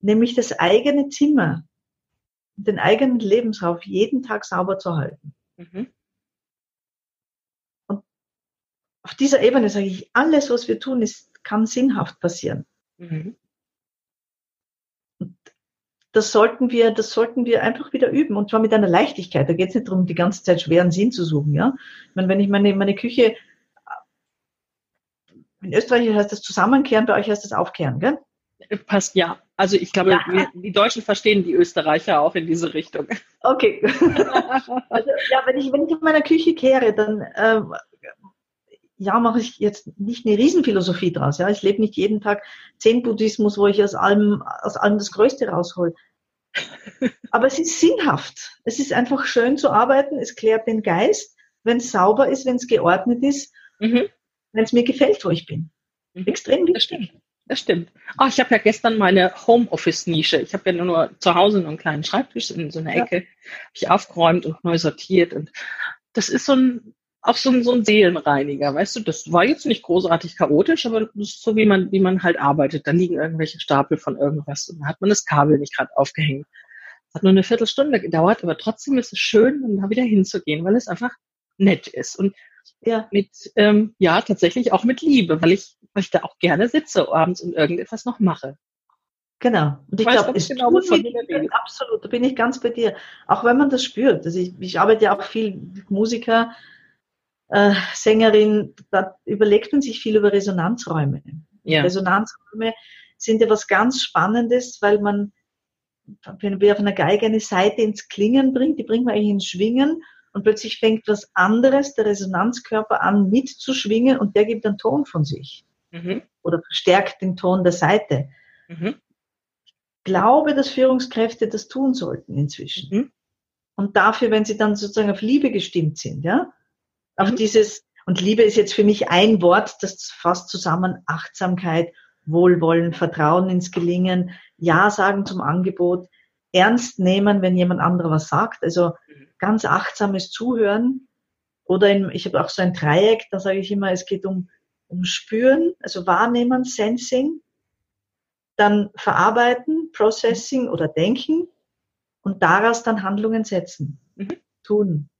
nämlich 0.00 0.34
das 0.34 0.58
eigene 0.58 1.10
Zimmer, 1.10 1.64
den 2.56 2.80
eigenen 2.80 3.20
Lebensraum 3.20 3.78
jeden 3.84 4.24
Tag 4.24 4.44
sauber 4.44 4.78
zu 4.78 4.96
halten. 4.96 5.32
Mhm 5.56 5.92
auf 9.08 9.14
dieser 9.14 9.40
Ebene 9.40 9.70
sage 9.70 9.86
ich, 9.86 10.10
alles, 10.12 10.50
was 10.50 10.68
wir 10.68 10.80
tun, 10.80 11.00
ist, 11.00 11.27
kann 11.48 11.66
sinnhaft 11.66 12.20
passieren. 12.20 12.66
Mhm. 12.98 13.36
das 16.12 16.32
sollten 16.32 16.70
wir, 16.72 16.90
das 16.90 17.12
sollten 17.12 17.44
wir 17.44 17.62
einfach 17.62 17.92
wieder 17.92 18.10
üben 18.10 18.36
und 18.36 18.50
zwar 18.50 18.58
mit 18.58 18.74
einer 18.74 18.88
Leichtigkeit. 18.88 19.48
Da 19.48 19.52
geht 19.52 19.68
es 19.68 19.76
nicht 19.76 19.86
darum, 19.86 20.04
die 20.04 20.16
ganze 20.16 20.42
Zeit 20.42 20.60
schweren 20.60 20.90
Sinn 20.90 21.12
zu 21.12 21.24
suchen. 21.24 21.54
Ja? 21.54 21.74
Ich 22.08 22.16
meine, 22.16 22.28
wenn 22.28 22.40
ich 22.40 22.48
meine, 22.48 22.74
meine 22.74 22.96
Küche, 22.96 23.36
in 25.62 25.72
Österreich 25.72 26.12
heißt 26.12 26.32
das 26.32 26.42
Zusammenkehren, 26.42 27.06
bei 27.06 27.14
euch 27.14 27.30
heißt 27.30 27.44
das 27.44 27.52
Aufkehren, 27.52 28.00
gell? 28.00 28.18
Passt, 28.86 29.14
ja. 29.14 29.38
Also 29.56 29.76
ich 29.76 29.92
glaube, 29.92 30.10
ja. 30.10 30.20
wir, 30.28 30.48
die 30.54 30.72
Deutschen 30.72 31.02
verstehen 31.02 31.44
die 31.44 31.54
Österreicher 31.54 32.20
auch 32.20 32.34
in 32.34 32.46
diese 32.46 32.74
Richtung. 32.74 33.06
Okay. 33.42 33.80
also, 34.90 35.10
ja, 35.30 35.42
wenn 35.46 35.56
ich, 35.56 35.72
wenn 35.72 35.86
ich 35.86 35.92
in 35.92 36.00
meiner 36.00 36.22
Küche 36.22 36.54
kehre, 36.54 36.92
dann 36.92 37.20
äh, 37.20 37.60
ja, 38.98 39.20
mache 39.20 39.40
ich 39.40 39.58
jetzt 39.58 39.98
nicht 39.98 40.26
eine 40.26 40.36
Riesenphilosophie 40.36 41.12
draus. 41.12 41.38
Ja, 41.38 41.48
ich 41.48 41.62
lebe 41.62 41.80
nicht 41.80 41.96
jeden 41.96 42.20
Tag 42.20 42.42
Zen-Buddhismus, 42.78 43.56
wo 43.56 43.68
ich 43.68 43.82
aus 43.82 43.94
allem, 43.94 44.42
aus 44.42 44.76
allem 44.76 44.98
das 44.98 45.12
Größte 45.12 45.48
raushol. 45.48 45.94
Aber 47.30 47.46
es 47.46 47.58
ist 47.58 47.80
sinnhaft. 47.80 48.58
Es 48.64 48.80
ist 48.80 48.92
einfach 48.92 49.24
schön 49.24 49.56
zu 49.56 49.70
arbeiten. 49.70 50.18
Es 50.18 50.34
klärt 50.34 50.66
den 50.66 50.82
Geist, 50.82 51.36
wenn 51.62 51.76
es 51.76 51.92
sauber 51.92 52.28
ist, 52.28 52.44
wenn 52.44 52.56
es 52.56 52.66
geordnet 52.66 53.22
ist, 53.22 53.54
mhm. 53.78 54.08
wenn 54.52 54.64
es 54.64 54.72
mir 54.72 54.82
gefällt, 54.82 55.24
wo 55.24 55.30
ich 55.30 55.46
bin. 55.46 55.70
Mhm. 56.14 56.26
Extrem 56.26 56.66
wichtig. 56.66 56.74
Das 56.74 56.82
stimmt. 56.82 57.12
Das 57.46 57.60
stimmt. 57.60 57.92
Oh, 58.20 58.26
ich 58.28 58.40
habe 58.40 58.50
ja 58.50 58.58
gestern 58.58 58.98
meine 58.98 59.32
Homeoffice-Nische. 59.46 60.38
Ich 60.38 60.52
habe 60.52 60.70
ja 60.70 60.84
nur 60.84 61.10
zu 61.18 61.34
Hause 61.34 61.60
nur 61.60 61.68
einen 61.68 61.78
kleinen 61.78 62.04
Schreibtisch 62.04 62.50
in 62.50 62.70
so 62.70 62.80
einer 62.80 62.94
Ecke. 62.94 63.16
Ja. 63.16 63.22
Habe 63.22 63.72
ich 63.74 63.90
aufgeräumt 63.90 64.44
und 64.44 64.62
neu 64.64 64.76
sortiert. 64.76 65.32
Und 65.32 65.50
das 66.12 66.28
ist 66.28 66.44
so 66.44 66.54
ein 66.54 66.94
auch 67.28 67.36
so 67.36 67.50
ein, 67.50 67.62
so 67.62 67.72
ein 67.72 67.84
Seelenreiniger, 67.84 68.74
weißt 68.74 68.96
du, 68.96 69.00
das 69.00 69.30
war 69.30 69.44
jetzt 69.44 69.66
nicht 69.66 69.82
großartig 69.82 70.36
chaotisch, 70.36 70.86
aber 70.86 71.02
das 71.02 71.10
ist 71.14 71.42
so, 71.42 71.56
wie 71.56 71.66
man, 71.66 71.92
wie 71.92 72.00
man 72.00 72.22
halt 72.22 72.38
arbeitet. 72.38 72.86
Da 72.86 72.92
liegen 72.92 73.16
irgendwelche 73.16 73.60
Stapel 73.60 73.98
von 73.98 74.16
irgendwas 74.16 74.68
und 74.68 74.80
da 74.80 74.86
hat 74.86 75.00
man 75.00 75.10
das 75.10 75.24
Kabel 75.24 75.58
nicht 75.58 75.76
gerade 75.76 75.90
aufgehängt. 75.96 76.46
Es 77.08 77.14
hat 77.14 77.22
nur 77.22 77.30
eine 77.30 77.42
Viertelstunde 77.42 78.00
gedauert, 78.00 78.42
aber 78.42 78.56
trotzdem 78.56 78.96
ist 78.96 79.12
es 79.12 79.18
schön, 79.18 79.60
dann 79.62 79.76
da 79.76 79.90
wieder 79.90 80.02
hinzugehen, 80.02 80.64
weil 80.64 80.76
es 80.76 80.88
einfach 80.88 81.10
nett 81.58 81.86
ist. 81.86 82.18
Und 82.18 82.34
ja, 82.80 83.08
mit, 83.12 83.30
ähm, 83.56 83.94
ja, 83.98 84.20
tatsächlich 84.22 84.72
auch 84.72 84.84
mit 84.84 85.02
Liebe, 85.02 85.42
weil 85.42 85.52
ich, 85.52 85.76
weil 85.92 86.02
ich 86.02 86.10
da 86.10 86.22
auch 86.22 86.38
gerne 86.38 86.68
sitze 86.68 87.12
abends 87.12 87.42
und 87.42 87.54
irgendetwas 87.54 88.06
noch 88.06 88.20
mache. 88.20 88.56
Genau. 89.40 89.78
Und 89.90 90.00
ich, 90.00 90.06
ich 90.06 90.12
glaube, 90.12 90.36
es 90.36 90.48
genau, 90.48 90.70
tut 90.70 91.02
mir, 91.02 91.46
absolut, 91.52 92.04
da 92.04 92.08
bin 92.08 92.24
ich 92.24 92.34
ganz 92.34 92.60
bei 92.60 92.70
dir. 92.70 92.96
Auch 93.26 93.44
wenn 93.44 93.56
man 93.56 93.70
das 93.70 93.84
spürt. 93.84 94.24
Also 94.24 94.38
ich, 94.38 94.54
ich 94.58 94.80
arbeite 94.80 95.04
ja 95.04 95.16
auch 95.16 95.22
viel 95.22 95.56
mit 95.56 95.90
Musiker, 95.90 96.52
äh, 97.48 97.74
Sängerin, 97.94 98.74
da 98.90 99.16
überlegt 99.24 99.72
man 99.72 99.82
sich 99.82 100.00
viel 100.00 100.16
über 100.16 100.32
Resonanzräume. 100.32 101.22
Ja. 101.64 101.82
Resonanzräume 101.82 102.74
sind 103.16 103.40
ja 103.40 103.48
was 103.50 103.66
ganz 103.66 104.02
Spannendes, 104.02 104.80
weil 104.80 105.00
man, 105.00 105.32
wenn 106.40 106.60
wir 106.60 106.72
auf 106.72 106.78
einer 106.78 106.92
Geige 106.92 107.26
eine 107.26 107.40
Seite 107.40 107.82
ins 107.82 108.08
Klingen 108.08 108.52
bringt, 108.52 108.78
die 108.78 108.84
bringt 108.84 109.04
man 109.04 109.14
eigentlich 109.14 109.30
ins 109.30 109.46
Schwingen 109.46 110.02
und 110.32 110.42
plötzlich 110.42 110.78
fängt 110.78 111.08
was 111.08 111.30
anderes, 111.34 111.94
der 111.94 112.06
Resonanzkörper 112.06 113.02
an 113.02 113.30
mitzuschwingen 113.30 114.18
und 114.18 114.36
der 114.36 114.44
gibt 114.44 114.64
einen 114.66 114.78
Ton 114.78 115.04
von 115.04 115.24
sich. 115.24 115.64
Mhm. 115.90 116.22
Oder 116.42 116.62
verstärkt 116.62 117.22
den 117.22 117.36
Ton 117.36 117.64
der 117.64 117.72
Seite. 117.72 118.28
Mhm. 118.68 118.96
Ich 119.64 119.74
glaube, 120.04 120.54
dass 120.54 120.70
Führungskräfte 120.70 121.48
das 121.48 121.68
tun 121.68 121.94
sollten 121.94 122.36
inzwischen. 122.36 122.96
Mhm. 122.96 123.12
Und 123.74 123.96
dafür, 123.96 124.30
wenn 124.30 124.44
sie 124.44 124.56
dann 124.56 124.76
sozusagen 124.76 125.10
auf 125.10 125.22
Liebe 125.22 125.50
gestimmt 125.50 125.98
sind, 125.98 126.24
ja, 126.24 126.52
auf 127.18 127.32
mhm. 127.32 127.36
dieses, 127.36 127.84
und 128.06 128.20
Liebe 128.20 128.42
ist 128.42 128.56
jetzt 128.56 128.72
für 128.72 128.84
mich 128.84 129.10
ein 129.10 129.42
Wort, 129.42 129.76
das 129.82 130.10
fasst 130.16 130.48
zusammen 130.48 131.02
Achtsamkeit, 131.06 131.92
Wohlwollen, 132.24 132.92
Vertrauen 132.92 133.50
ins 133.50 133.70
Gelingen, 133.70 134.30
Ja 134.56 134.90
sagen 134.90 135.26
zum 135.26 135.40
Angebot, 135.40 136.08
ernst 136.52 136.98
nehmen, 136.98 137.42
wenn 137.42 137.56
jemand 137.56 137.80
anderer 137.80 138.10
was 138.10 138.28
sagt, 138.28 138.62
also 138.62 138.92
mhm. 139.08 139.28
ganz 139.38 139.64
achtsames 139.64 140.30
Zuhören. 140.30 141.08
Oder 141.64 141.90
in, 141.90 142.10
ich 142.10 142.24
habe 142.24 142.42
auch 142.42 142.48
so 142.48 142.62
ein 142.62 142.72
Dreieck, 142.72 143.26
da 143.30 143.40
sage 143.40 143.58
ich 143.58 143.70
immer, 143.70 143.92
es 143.92 144.06
geht 144.06 144.24
um, 144.24 144.48
um 144.86 145.04
Spüren, 145.04 145.74
also 145.80 146.06
Wahrnehmen, 146.06 146.64
Sensing, 146.64 147.42
dann 148.56 148.90
Verarbeiten, 148.96 149.90
Processing 149.92 150.68
oder 150.68 150.88
Denken 150.88 151.48
und 152.22 152.42
daraus 152.42 152.82
dann 152.82 153.02
Handlungen 153.02 153.44
setzen, 153.44 154.00
mhm. 154.14 154.28
tun. 154.62 155.10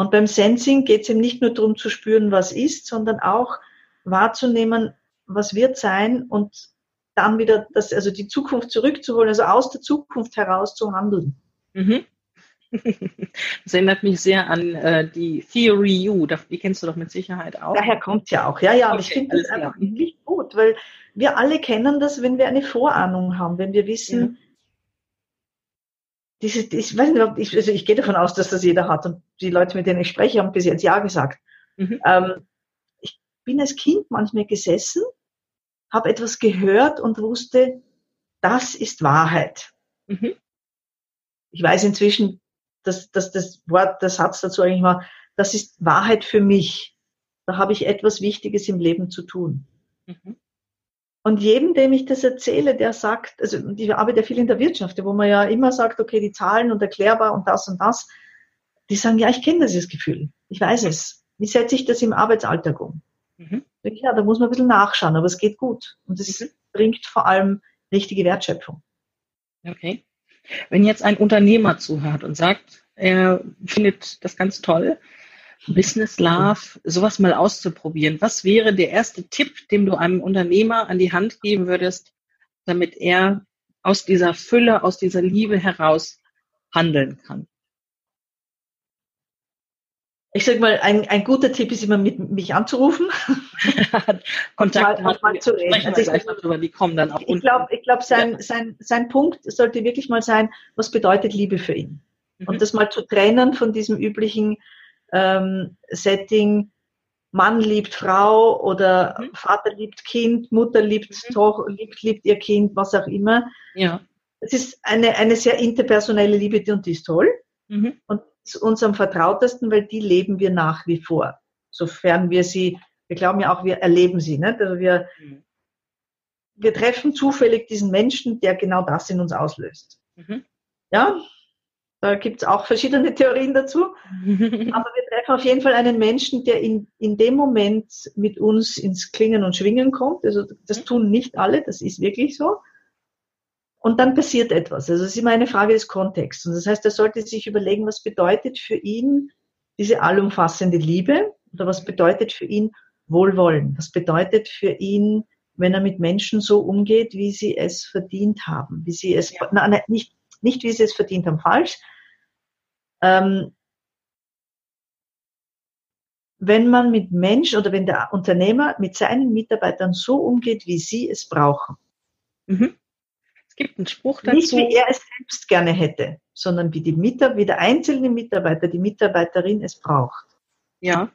Und 0.00 0.10
beim 0.10 0.26
Sensing 0.26 0.86
geht 0.86 1.02
es 1.02 1.10
eben 1.10 1.20
nicht 1.20 1.42
nur 1.42 1.52
darum 1.52 1.76
zu 1.76 1.90
spüren, 1.90 2.30
was 2.30 2.52
ist, 2.52 2.86
sondern 2.86 3.20
auch 3.20 3.58
wahrzunehmen, 4.04 4.94
was 5.26 5.54
wird 5.54 5.76
sein 5.76 6.22
und 6.22 6.70
dann 7.14 7.36
wieder 7.36 7.66
das, 7.74 7.92
also 7.92 8.10
die 8.10 8.26
Zukunft 8.26 8.70
zurückzuholen, 8.70 9.28
also 9.28 9.42
aus 9.42 9.70
der 9.70 9.82
Zukunft 9.82 10.38
heraus 10.38 10.74
zu 10.74 10.92
handeln. 10.92 11.36
Mhm. 11.74 12.06
Das 13.64 13.74
erinnert 13.74 14.02
mich 14.02 14.22
sehr 14.22 14.48
an 14.48 14.74
äh, 14.74 15.06
die 15.06 15.44
Theory 15.52 16.08
U, 16.08 16.26
die 16.26 16.58
kennst 16.58 16.82
du 16.82 16.86
doch 16.86 16.96
mit 16.96 17.10
Sicherheit 17.10 17.60
auch. 17.60 17.74
Daher 17.74 18.00
kommt 18.00 18.30
ja 18.30 18.48
auch, 18.48 18.58
ja, 18.62 18.72
ja, 18.72 18.88
aber 18.88 19.00
ich 19.00 19.12
finde 19.12 19.36
das 19.36 19.50
einfach 19.50 19.76
nicht 19.76 20.24
gut, 20.24 20.56
weil 20.56 20.76
wir 21.14 21.36
alle 21.36 21.60
kennen 21.60 22.00
das, 22.00 22.22
wenn 22.22 22.38
wir 22.38 22.48
eine 22.48 22.62
Vorahnung 22.62 23.38
haben, 23.38 23.58
wenn 23.58 23.74
wir 23.74 23.86
wissen, 23.86 24.38
ja. 24.40 24.49
Diese, 26.42 26.60
ich 26.60 26.96
weiß 26.96 27.12
nicht, 27.12 27.38
ich, 27.38 27.56
also 27.56 27.70
ich 27.70 27.84
gehe 27.84 27.96
davon 27.96 28.16
aus, 28.16 28.34
dass 28.34 28.50
das 28.50 28.64
jeder 28.64 28.88
hat 28.88 29.04
und 29.06 29.22
die 29.40 29.50
Leute, 29.50 29.76
mit 29.76 29.86
denen 29.86 30.00
ich 30.00 30.08
spreche, 30.08 30.38
haben 30.38 30.52
bis 30.52 30.64
jetzt 30.64 30.82
Ja 30.82 30.98
gesagt. 31.00 31.38
Mhm. 31.76 32.00
Ähm, 32.04 32.46
ich 33.00 33.20
bin 33.44 33.60
als 33.60 33.76
Kind 33.76 34.10
manchmal 34.10 34.46
gesessen, 34.46 35.02
habe 35.92 36.08
etwas 36.08 36.38
gehört 36.38 37.00
und 37.00 37.18
wusste, 37.18 37.82
das 38.40 38.74
ist 38.74 39.02
Wahrheit. 39.02 39.72
Mhm. 40.06 40.34
Ich 41.50 41.62
weiß 41.62 41.84
inzwischen, 41.84 42.40
dass, 42.84 43.10
dass 43.10 43.32
das 43.32 43.62
Wort, 43.66 44.00
der 44.00 44.08
Satz 44.08 44.40
dazu 44.40 44.62
eigentlich 44.62 44.82
war, 44.82 45.04
das 45.36 45.52
ist 45.52 45.76
Wahrheit 45.84 46.24
für 46.24 46.40
mich. 46.40 46.96
Da 47.46 47.56
habe 47.56 47.72
ich 47.72 47.86
etwas 47.86 48.20
Wichtiges 48.20 48.68
im 48.68 48.78
Leben 48.78 49.10
zu 49.10 49.22
tun. 49.22 49.66
Mhm. 50.06 50.39
Und 51.22 51.40
jedem, 51.40 51.74
dem 51.74 51.92
ich 51.92 52.06
das 52.06 52.24
erzähle, 52.24 52.74
der 52.74 52.92
sagt, 52.92 53.40
also 53.40 53.58
ich 53.76 53.94
arbeite 53.94 54.20
ja 54.20 54.26
viel 54.26 54.38
in 54.38 54.46
der 54.46 54.58
Wirtschaft, 54.58 55.02
wo 55.04 55.12
man 55.12 55.28
ja 55.28 55.44
immer 55.44 55.70
sagt, 55.70 56.00
okay, 56.00 56.20
die 56.20 56.32
Zahlen 56.32 56.72
und 56.72 56.80
erklärbar 56.80 57.34
und 57.34 57.46
das 57.46 57.68
und 57.68 57.78
das, 57.80 58.08
die 58.88 58.96
sagen, 58.96 59.18
ja, 59.18 59.28
ich 59.28 59.42
kenne 59.42 59.66
dieses 59.66 59.88
Gefühl, 59.88 60.30
ich 60.48 60.60
weiß 60.60 60.84
es. 60.84 61.24
Wie 61.38 61.46
setze 61.46 61.74
ich 61.74 61.84
das 61.84 62.02
im 62.02 62.12
Arbeitsalltag 62.12 62.80
um? 62.80 63.02
Mhm. 63.36 63.64
Ja, 63.82 64.14
da 64.14 64.22
muss 64.22 64.38
man 64.38 64.48
ein 64.48 64.50
bisschen 64.50 64.66
nachschauen, 64.66 65.16
aber 65.16 65.26
es 65.26 65.38
geht 65.38 65.56
gut. 65.56 65.96
Und 66.06 66.20
es 66.20 66.40
mhm. 66.40 66.48
bringt 66.72 67.06
vor 67.06 67.26
allem 67.26 67.60
richtige 67.92 68.24
Wertschöpfung. 68.24 68.82
Okay. 69.66 70.04
Wenn 70.68 70.84
jetzt 70.84 71.02
ein 71.02 71.16
Unternehmer 71.16 71.78
zuhört 71.78 72.24
und 72.24 72.36
sagt, 72.36 72.84
er 72.94 73.42
findet 73.64 74.24
das 74.24 74.36
ganz 74.36 74.60
toll, 74.60 74.98
Business 75.66 76.18
Love, 76.18 76.80
sowas 76.84 77.18
mal 77.18 77.34
auszuprobieren, 77.34 78.20
was 78.20 78.44
wäre 78.44 78.74
der 78.74 78.90
erste 78.90 79.24
Tipp, 79.28 79.68
den 79.68 79.86
du 79.86 79.94
einem 79.94 80.20
Unternehmer 80.20 80.88
an 80.88 80.98
die 80.98 81.12
Hand 81.12 81.40
geben 81.40 81.66
würdest, 81.66 82.12
damit 82.64 82.96
er 82.96 83.44
aus 83.82 84.04
dieser 84.04 84.34
Fülle, 84.34 84.82
aus 84.82 84.98
dieser 84.98 85.22
Liebe 85.22 85.58
heraus 85.58 86.18
handeln 86.72 87.18
kann? 87.26 87.46
Ich 90.32 90.44
sage 90.44 90.60
mal, 90.60 90.78
ein, 90.80 91.08
ein 91.08 91.24
guter 91.24 91.50
Tipp 91.50 91.72
ist 91.72 91.82
immer, 91.82 91.98
mit 91.98 92.18
mich 92.30 92.54
anzurufen. 92.54 93.08
Kontakt 94.56 95.02
mal, 95.02 95.18
mal 95.20 95.40
zu 95.40 95.50
reden. 95.50 95.74
Also 95.74 96.12
ich, 96.12 96.22
darüber, 96.22 96.56
die 96.56 96.68
kommen 96.68 96.96
dann 96.96 97.10
auch 97.10 97.20
Ich 97.26 97.40
glaube, 97.40 97.66
ich 97.70 97.82
glaub, 97.82 98.04
sein, 98.04 98.32
ja. 98.32 98.40
sein, 98.40 98.76
sein 98.78 99.08
Punkt 99.08 99.40
sollte 99.42 99.82
wirklich 99.82 100.08
mal 100.08 100.22
sein, 100.22 100.50
was 100.76 100.92
bedeutet 100.92 101.34
Liebe 101.34 101.58
für 101.58 101.72
ihn? 101.72 102.00
Mhm. 102.38 102.46
Und 102.46 102.62
das 102.62 102.72
mal 102.72 102.90
zu 102.90 103.02
trennen 103.02 103.54
von 103.54 103.72
diesem 103.72 103.98
üblichen 103.98 104.58
ähm, 105.12 105.76
Setting, 105.88 106.70
Mann 107.32 107.60
liebt 107.60 107.94
Frau 107.94 108.60
oder 108.60 109.16
mhm. 109.18 109.30
Vater 109.34 109.74
liebt 109.74 110.04
Kind, 110.04 110.50
Mutter 110.50 110.82
liebt, 110.82 111.10
mhm. 111.10 111.34
Toch, 111.34 111.66
liebt, 111.68 112.02
liebt 112.02 112.24
ihr 112.24 112.38
Kind, 112.38 112.74
was 112.74 112.94
auch 112.94 113.06
immer. 113.06 113.46
Ja. 113.74 114.00
Es 114.40 114.52
ist 114.52 114.78
eine, 114.82 115.16
eine 115.16 115.36
sehr 115.36 115.58
interpersonelle 115.58 116.36
Liebe, 116.36 116.72
und 116.72 116.86
die 116.86 116.92
ist 116.92 117.04
toll. 117.04 117.30
Mhm. 117.68 118.00
Und 118.06 118.22
uns 118.60 118.82
am 118.82 118.94
vertrautesten, 118.94 119.70
weil 119.70 119.86
die 119.86 120.00
leben 120.00 120.38
wir 120.40 120.50
nach 120.50 120.86
wie 120.86 121.02
vor. 121.02 121.38
Sofern 121.70 122.30
wir 122.30 122.42
sie, 122.42 122.78
wir 123.06 123.16
glauben 123.16 123.40
ja 123.40 123.54
auch, 123.54 123.64
wir 123.64 123.78
erleben 123.78 124.18
sie. 124.18 124.38
Nicht? 124.38 124.60
Also 124.60 124.78
wir, 124.78 125.06
mhm. 125.20 125.44
wir 126.56 126.74
treffen 126.74 127.14
zufällig 127.14 127.68
diesen 127.68 127.90
Menschen, 127.90 128.40
der 128.40 128.56
genau 128.56 128.82
das 128.82 129.08
in 129.10 129.20
uns 129.20 129.32
auslöst. 129.32 130.00
Mhm. 130.16 130.44
Ja, 130.90 131.20
da 132.00 132.14
gibt 132.14 132.42
es 132.42 132.48
auch 132.48 132.66
verschiedene 132.66 133.14
Theorien 133.14 133.52
dazu. 133.52 133.94
Aber 134.24 134.30
wir 134.34 135.06
treffen 135.10 135.32
auf 135.34 135.44
jeden 135.44 135.60
Fall 135.60 135.74
einen 135.74 135.98
Menschen, 135.98 136.44
der 136.44 136.60
in, 136.60 136.88
in 136.98 137.16
dem 137.16 137.34
Moment 137.34 137.92
mit 138.16 138.38
uns 138.38 138.78
ins 138.78 139.12
Klingen 139.12 139.44
und 139.44 139.54
Schwingen 139.54 139.90
kommt. 139.90 140.24
Also 140.24 140.44
das 140.66 140.80
mhm. 140.80 140.84
tun 140.86 141.10
nicht 141.10 141.36
alle, 141.36 141.62
das 141.62 141.82
ist 141.82 142.00
wirklich 142.00 142.36
so. 142.36 142.56
Und 143.82 143.98
dann 143.98 144.14
passiert 144.14 144.52
etwas. 144.52 144.90
Also 144.90 145.04
es 145.04 145.12
ist 145.12 145.18
immer 145.18 145.30
eine 145.30 145.46
Frage 145.46 145.72
des 145.74 145.88
Kontexts. 145.88 146.46
Und 146.46 146.54
das 146.54 146.66
heißt, 146.66 146.84
er 146.84 146.90
sollte 146.90 147.22
sich 147.22 147.46
überlegen, 147.46 147.86
was 147.86 148.02
bedeutet 148.02 148.58
für 148.58 148.76
ihn 148.76 149.30
diese 149.78 150.02
allumfassende 150.02 150.76
Liebe 150.76 151.32
oder 151.52 151.66
was 151.66 151.84
bedeutet 151.84 152.32
für 152.32 152.44
ihn 152.44 152.70
Wohlwollen? 153.08 153.74
Was 153.76 153.90
bedeutet 153.90 154.48
für 154.48 154.72
ihn, 154.72 155.24
wenn 155.54 155.74
er 155.74 155.80
mit 155.80 155.98
Menschen 155.98 156.40
so 156.40 156.60
umgeht, 156.60 157.14
wie 157.14 157.32
sie 157.32 157.56
es 157.56 157.84
verdient 157.84 158.46
haben, 158.46 158.82
wie 158.84 158.92
sie 158.92 159.14
es, 159.14 159.32
ja. 159.32 159.48
nein, 159.52 159.80
nicht, 159.88 160.14
nicht 160.40 160.62
wie 160.62 160.72
sie 160.72 160.84
es 160.84 160.94
verdient 160.94 161.26
haben, 161.26 161.40
falsch. 161.40 161.78
Ähm, 163.02 163.54
wenn 166.38 166.68
man 166.68 166.90
mit 166.90 167.12
Menschen 167.12 167.58
oder 167.58 167.70
wenn 167.72 167.86
der 167.86 168.08
Unternehmer 168.12 168.74
mit 168.78 168.96
seinen 168.96 169.32
Mitarbeitern 169.32 169.92
so 169.92 170.16
umgeht, 170.16 170.66
wie 170.66 170.78
sie 170.78 171.10
es 171.10 171.28
brauchen. 171.28 171.76
Mhm 172.46 172.80
gibt 173.60 173.78
einen 173.78 173.86
Spruch 173.86 174.22
dazu. 174.22 174.36
Nicht 174.36 174.52
wie 174.52 174.74
er 174.74 174.86
es 174.88 175.02
selbst 175.16 175.46
gerne 175.46 175.72
hätte, 175.72 176.18
sondern 176.32 176.72
wie, 176.72 176.80
die 176.80 176.92
Mitarbeiter, 176.92 177.36
wie 177.36 177.46
der 177.46 177.58
einzelne 177.58 178.08
Mitarbeiter, 178.08 178.68
die 178.68 178.78
Mitarbeiterin 178.78 179.62
es 179.62 179.78
braucht. 179.78 180.24
Ja. 180.80 181.12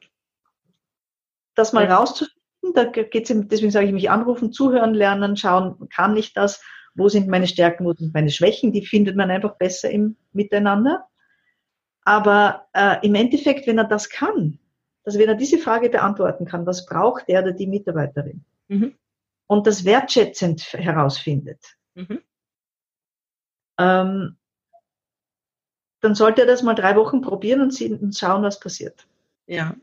Das 1.54 1.72
mal 1.72 1.84
ja. 1.84 1.96
rauszufinden, 1.96 2.36
da 2.74 2.84
geht 2.84 3.28
es, 3.28 3.48
deswegen 3.48 3.72
sage 3.72 3.86
ich 3.86 3.92
mich 3.92 4.10
anrufen, 4.10 4.52
zuhören, 4.52 4.94
lernen, 4.94 5.36
schauen, 5.36 5.88
kann 5.88 6.16
ich 6.16 6.32
das, 6.34 6.62
wo 6.96 7.08
sind 7.08 7.28
meine 7.28 7.46
Stärken, 7.46 7.84
wo 7.84 7.92
sind 7.92 8.14
meine 8.14 8.30
Schwächen, 8.30 8.72
die 8.72 8.84
findet 8.84 9.16
man 9.16 9.30
einfach 9.30 9.56
besser 9.56 9.90
im 9.90 10.16
Miteinander. 10.32 11.06
Aber 12.02 12.66
äh, 12.72 12.96
im 13.04 13.14
Endeffekt, 13.14 13.66
wenn 13.66 13.78
er 13.78 13.84
das 13.84 14.08
kann, 14.08 14.58
also 15.04 15.18
wenn 15.18 15.28
er 15.28 15.34
diese 15.34 15.58
Frage 15.58 15.90
beantworten 15.90 16.46
kann, 16.46 16.66
was 16.66 16.86
braucht 16.86 17.28
der 17.28 17.42
oder 17.42 17.52
die 17.52 17.66
Mitarbeiterin? 17.66 18.44
Mhm. 18.68 18.94
Und 19.46 19.66
das 19.66 19.84
wertschätzend 19.84 20.72
herausfindet, 20.72 21.76
mhm 21.94 22.20
ähm, 23.78 24.36
dann 26.00 26.14
sollte 26.14 26.42
er 26.42 26.46
das 26.46 26.62
mal 26.62 26.74
drei 26.74 26.96
Wochen 26.96 27.20
probieren 27.20 27.60
und, 27.60 27.74
sehen, 27.74 27.98
und 27.98 28.16
schauen, 28.16 28.42
was 28.42 28.60
passiert. 28.60 29.06
Ja. 29.46 29.74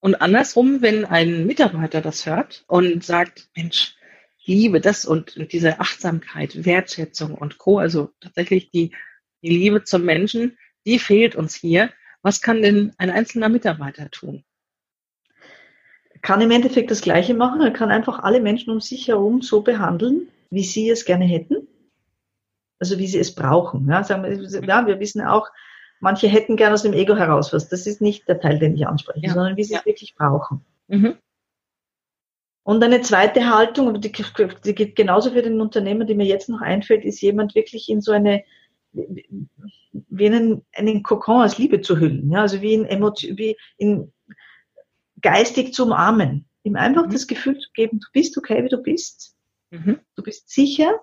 Und 0.00 0.20
andersrum, 0.20 0.82
wenn 0.82 1.04
ein 1.04 1.46
Mitarbeiter 1.46 2.00
das 2.00 2.26
hört 2.26 2.64
und 2.68 3.04
sagt, 3.04 3.48
Mensch, 3.56 3.96
liebe 4.46 4.80
das 4.80 5.04
und 5.04 5.52
diese 5.52 5.80
Achtsamkeit, 5.80 6.64
Wertschätzung 6.64 7.34
und 7.34 7.58
Co., 7.58 7.78
also 7.78 8.10
tatsächlich 8.20 8.70
die, 8.70 8.92
die 9.42 9.50
Liebe 9.50 9.84
zum 9.84 10.04
Menschen, 10.04 10.56
die 10.86 10.98
fehlt 10.98 11.36
uns 11.36 11.54
hier. 11.54 11.90
Was 12.22 12.40
kann 12.40 12.62
denn 12.62 12.92
ein 12.98 13.10
einzelner 13.10 13.48
Mitarbeiter 13.48 14.10
tun? 14.10 14.44
Kann 16.22 16.40
im 16.40 16.50
Endeffekt 16.50 16.90
das 16.90 17.02
Gleiche 17.02 17.34
machen. 17.34 17.60
Er 17.60 17.72
kann 17.72 17.90
einfach 17.90 18.20
alle 18.20 18.40
Menschen 18.40 18.70
um 18.70 18.80
sich 18.80 19.08
herum 19.08 19.42
so 19.42 19.60
behandeln, 19.60 20.28
wie 20.50 20.64
sie 20.64 20.90
es 20.90 21.04
gerne 21.04 21.24
hätten 21.24 21.68
also 22.78 22.98
wie 22.98 23.06
sie 23.06 23.18
es 23.18 23.34
brauchen. 23.34 23.88
Ja, 23.88 24.04
sagen 24.04 24.22
wir, 24.24 24.64
ja, 24.64 24.86
wir 24.86 25.00
wissen 25.00 25.22
auch, 25.22 25.48
manche 26.00 26.28
hätten 26.28 26.56
gerne 26.56 26.74
aus 26.74 26.82
dem 26.82 26.92
Ego 26.92 27.16
heraus 27.16 27.52
was. 27.52 27.68
Das 27.68 27.86
ist 27.86 28.00
nicht 28.00 28.28
der 28.28 28.40
Teil, 28.40 28.58
den 28.58 28.74
ich 28.74 28.86
anspreche, 28.86 29.26
ja. 29.26 29.32
sondern 29.32 29.56
wie 29.56 29.64
sie 29.64 29.74
ja. 29.74 29.80
es 29.80 29.86
wirklich 29.86 30.14
brauchen. 30.14 30.64
Mhm. 30.88 31.16
Und 32.66 32.82
eine 32.82 33.00
zweite 33.00 33.48
Haltung, 33.48 34.00
die, 34.00 34.10
die 34.10 34.74
geht 34.74 34.96
genauso 34.96 35.30
für 35.30 35.42
den 35.42 35.60
Unternehmer, 35.60 36.04
die 36.04 36.16
mir 36.16 36.26
jetzt 36.26 36.48
noch 36.48 36.60
einfällt, 36.60 37.04
ist 37.04 37.20
jemand 37.20 37.54
wirklich 37.54 37.88
in 37.88 38.00
so 38.00 38.10
eine, 38.10 38.42
wie 38.92 40.26
einen, 40.26 40.66
einen 40.74 41.04
Kokon 41.04 41.44
aus 41.44 41.58
Liebe 41.58 41.80
zu 41.80 42.00
hüllen. 42.00 42.28
Ja, 42.32 42.40
also 42.40 42.60
wie 42.62 42.74
in, 42.74 42.84
Emotion, 42.84 43.38
wie 43.38 43.56
in 43.76 44.12
geistig 45.22 45.74
zu 45.74 45.84
umarmen. 45.84 46.48
Ihm 46.64 46.74
einfach 46.74 47.06
mhm. 47.06 47.12
das 47.12 47.28
Gefühl 47.28 47.56
zu 47.56 47.70
geben, 47.72 48.00
du 48.00 48.08
bist 48.12 48.36
okay, 48.36 48.64
wie 48.64 48.68
du 48.68 48.82
bist. 48.82 49.36
Mhm. 49.70 50.00
Du 50.16 50.24
bist 50.24 50.50
sicher, 50.50 51.00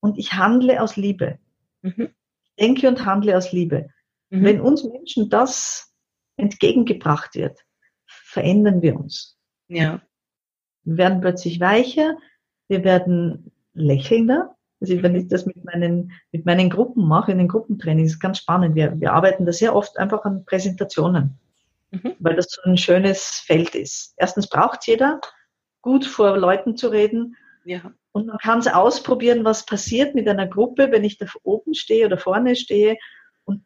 und 0.00 0.18
ich 0.18 0.32
handle 0.32 0.82
aus 0.82 0.96
Liebe. 0.96 1.38
Mhm. 1.82 2.14
Denke 2.58 2.88
und 2.88 3.04
handle 3.04 3.36
aus 3.36 3.52
Liebe. 3.52 3.90
Mhm. 4.30 4.44
Wenn 4.44 4.60
uns 4.60 4.84
Menschen 4.84 5.28
das 5.28 5.92
entgegengebracht 6.36 7.34
wird, 7.34 7.60
verändern 8.06 8.80
wir 8.82 8.98
uns. 8.98 9.37
Ja. 9.68 10.00
Wir 10.84 10.96
werden 10.96 11.20
plötzlich 11.20 11.60
weicher, 11.60 12.16
wir 12.68 12.84
werden 12.84 13.52
lächelnder. 13.74 14.56
Also 14.80 15.02
wenn 15.02 15.16
ich 15.16 15.28
das 15.28 15.44
mit 15.44 15.64
meinen, 15.64 16.12
mit 16.30 16.46
meinen 16.46 16.70
Gruppen 16.70 17.06
mache, 17.06 17.32
in 17.32 17.38
den 17.38 17.48
Gruppentrainings, 17.48 18.12
ist 18.12 18.20
ganz 18.20 18.38
spannend. 18.38 18.74
Wir, 18.74 18.98
wir 19.00 19.12
arbeiten 19.12 19.44
da 19.44 19.52
sehr 19.52 19.74
oft 19.74 19.98
einfach 19.98 20.24
an 20.24 20.44
Präsentationen, 20.44 21.38
mhm. 21.90 22.14
weil 22.20 22.36
das 22.36 22.46
so 22.50 22.62
ein 22.62 22.76
schönes 22.76 23.42
Feld 23.44 23.74
ist. 23.74 24.14
Erstens 24.16 24.48
braucht 24.48 24.86
jeder, 24.86 25.20
gut 25.82 26.04
vor 26.04 26.36
Leuten 26.36 26.76
zu 26.76 26.88
reden. 26.88 27.36
Ja. 27.64 27.92
Und 28.12 28.26
man 28.26 28.38
kann 28.38 28.60
es 28.60 28.68
ausprobieren, 28.68 29.44
was 29.44 29.66
passiert 29.66 30.14
mit 30.14 30.28
einer 30.28 30.46
Gruppe, 30.46 30.90
wenn 30.90 31.04
ich 31.04 31.18
da 31.18 31.26
oben 31.42 31.74
stehe 31.74 32.06
oder 32.06 32.18
vorne 32.18 32.56
stehe 32.56 32.96
und 33.44 33.64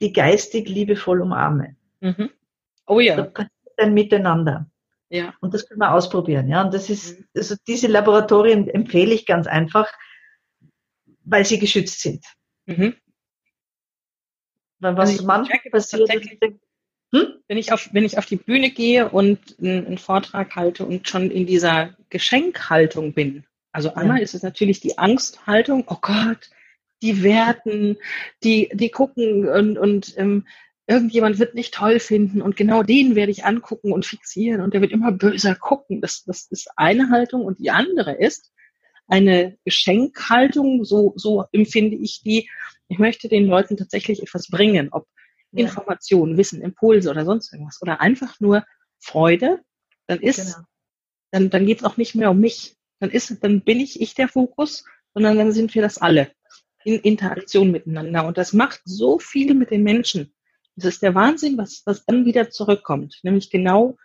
die 0.00 0.12
geistig 0.12 0.68
liebevoll 0.68 1.20
umarme. 1.20 1.76
Mhm. 2.00 2.30
Oh 2.86 3.00
ja. 3.00 3.16
Da 3.16 3.24
passiert 3.24 3.78
ein 3.78 3.94
Miteinander. 3.94 4.70
Ja. 5.08 5.34
Und 5.40 5.54
das 5.54 5.68
können 5.68 5.80
wir 5.80 5.92
ausprobieren. 5.92 6.48
Ja, 6.48 6.62
und 6.62 6.74
das 6.74 6.90
ist, 6.90 7.18
mhm. 7.18 7.24
also 7.36 7.54
diese 7.66 7.86
Laboratorien 7.86 8.68
empfehle 8.68 9.14
ich 9.14 9.26
ganz 9.26 9.46
einfach, 9.46 9.92
weil 11.24 11.44
sie 11.44 11.58
geschützt 11.58 12.00
sind. 12.00 12.24
Mhm. 12.66 12.94
Weil 14.78 14.96
was 14.96 15.10
also 15.10 15.24
manchmal 15.24 15.60
passiert, 15.70 16.10
hm? 17.12 17.34
wenn, 17.48 17.56
ich 17.56 17.72
auf, 17.72 17.88
wenn 17.92 18.04
ich 18.04 18.18
auf 18.18 18.26
die 18.26 18.36
Bühne 18.36 18.70
gehe 18.70 19.08
und 19.08 19.56
einen, 19.58 19.86
einen 19.86 19.98
Vortrag 19.98 20.54
halte 20.56 20.84
und 20.84 21.08
schon 21.08 21.30
in 21.30 21.46
dieser 21.46 21.96
Geschenkhaltung 22.10 23.14
bin. 23.14 23.44
Also 23.72 23.94
einmal 23.94 24.18
ja. 24.18 24.24
ist 24.24 24.34
es 24.34 24.42
natürlich 24.42 24.80
die 24.80 24.98
Angsthaltung, 24.98 25.84
oh 25.86 25.98
Gott, 26.00 26.50
die 27.02 27.22
werten, 27.22 27.96
die, 28.42 28.70
die 28.72 28.90
gucken 28.90 29.48
und, 29.48 29.78
und 29.78 30.16
ähm, 30.18 30.46
irgendjemand 30.86 31.38
wird 31.38 31.54
nicht 31.54 31.74
toll 31.74 31.98
finden 31.98 32.42
und 32.42 32.56
genau 32.56 32.82
den 32.82 33.16
werde 33.16 33.32
ich 33.32 33.44
angucken 33.44 33.92
und 33.92 34.06
fixieren 34.06 34.60
und 34.60 34.72
der 34.72 34.80
wird 34.80 34.92
immer 34.92 35.12
böser 35.12 35.54
gucken. 35.54 36.00
Das, 36.00 36.24
das 36.24 36.46
ist 36.50 36.68
eine 36.76 37.10
Haltung 37.10 37.44
und 37.44 37.58
die 37.58 37.70
andere 37.70 38.12
ist 38.12 38.52
eine 39.08 39.56
Geschenkhaltung, 39.64 40.84
so, 40.84 41.12
so 41.16 41.44
empfinde 41.52 41.96
ich 41.96 42.22
die. 42.22 42.48
Ich 42.88 42.98
möchte 42.98 43.28
den 43.28 43.46
Leuten 43.46 43.76
tatsächlich 43.76 44.22
etwas 44.22 44.48
bringen, 44.48 44.88
ob 44.90 45.06
ja. 45.52 45.66
Informationen, 45.66 46.36
Wissen, 46.36 46.60
Impulse 46.60 47.10
oder 47.10 47.24
sonst 47.24 47.52
irgendwas 47.52 47.80
oder 47.82 48.00
einfach 48.00 48.40
nur 48.40 48.64
Freude, 48.98 49.60
dann 50.06 50.20
ist, 50.20 50.54
genau. 50.54 50.66
dann, 51.30 51.50
dann 51.50 51.66
geht 51.66 51.78
es 51.78 51.84
auch 51.84 51.96
nicht 51.96 52.14
mehr 52.14 52.30
um 52.30 52.40
mich. 52.40 52.76
Dann 53.00 53.10
ist, 53.10 53.42
dann 53.42 53.62
bin 53.62 53.80
ich 53.80 54.00
ich 54.00 54.14
der 54.14 54.28
Fokus, 54.28 54.84
sondern 55.14 55.36
dann 55.36 55.52
sind 55.52 55.74
wir 55.74 55.82
das 55.82 55.98
alle 55.98 56.30
in 56.84 57.00
Interaktion 57.00 57.70
miteinander. 57.70 58.26
Und 58.26 58.38
das 58.38 58.52
macht 58.52 58.80
so 58.84 59.18
viel 59.18 59.54
mit 59.54 59.70
den 59.70 59.82
Menschen. 59.82 60.32
Das 60.76 60.84
ist 60.94 61.02
der 61.02 61.14
Wahnsinn, 61.14 61.56
was, 61.56 61.82
was 61.86 62.04
dann 62.04 62.24
wieder 62.26 62.50
zurückkommt. 62.50 63.18
Nämlich 63.22 63.50
genau 63.50 63.96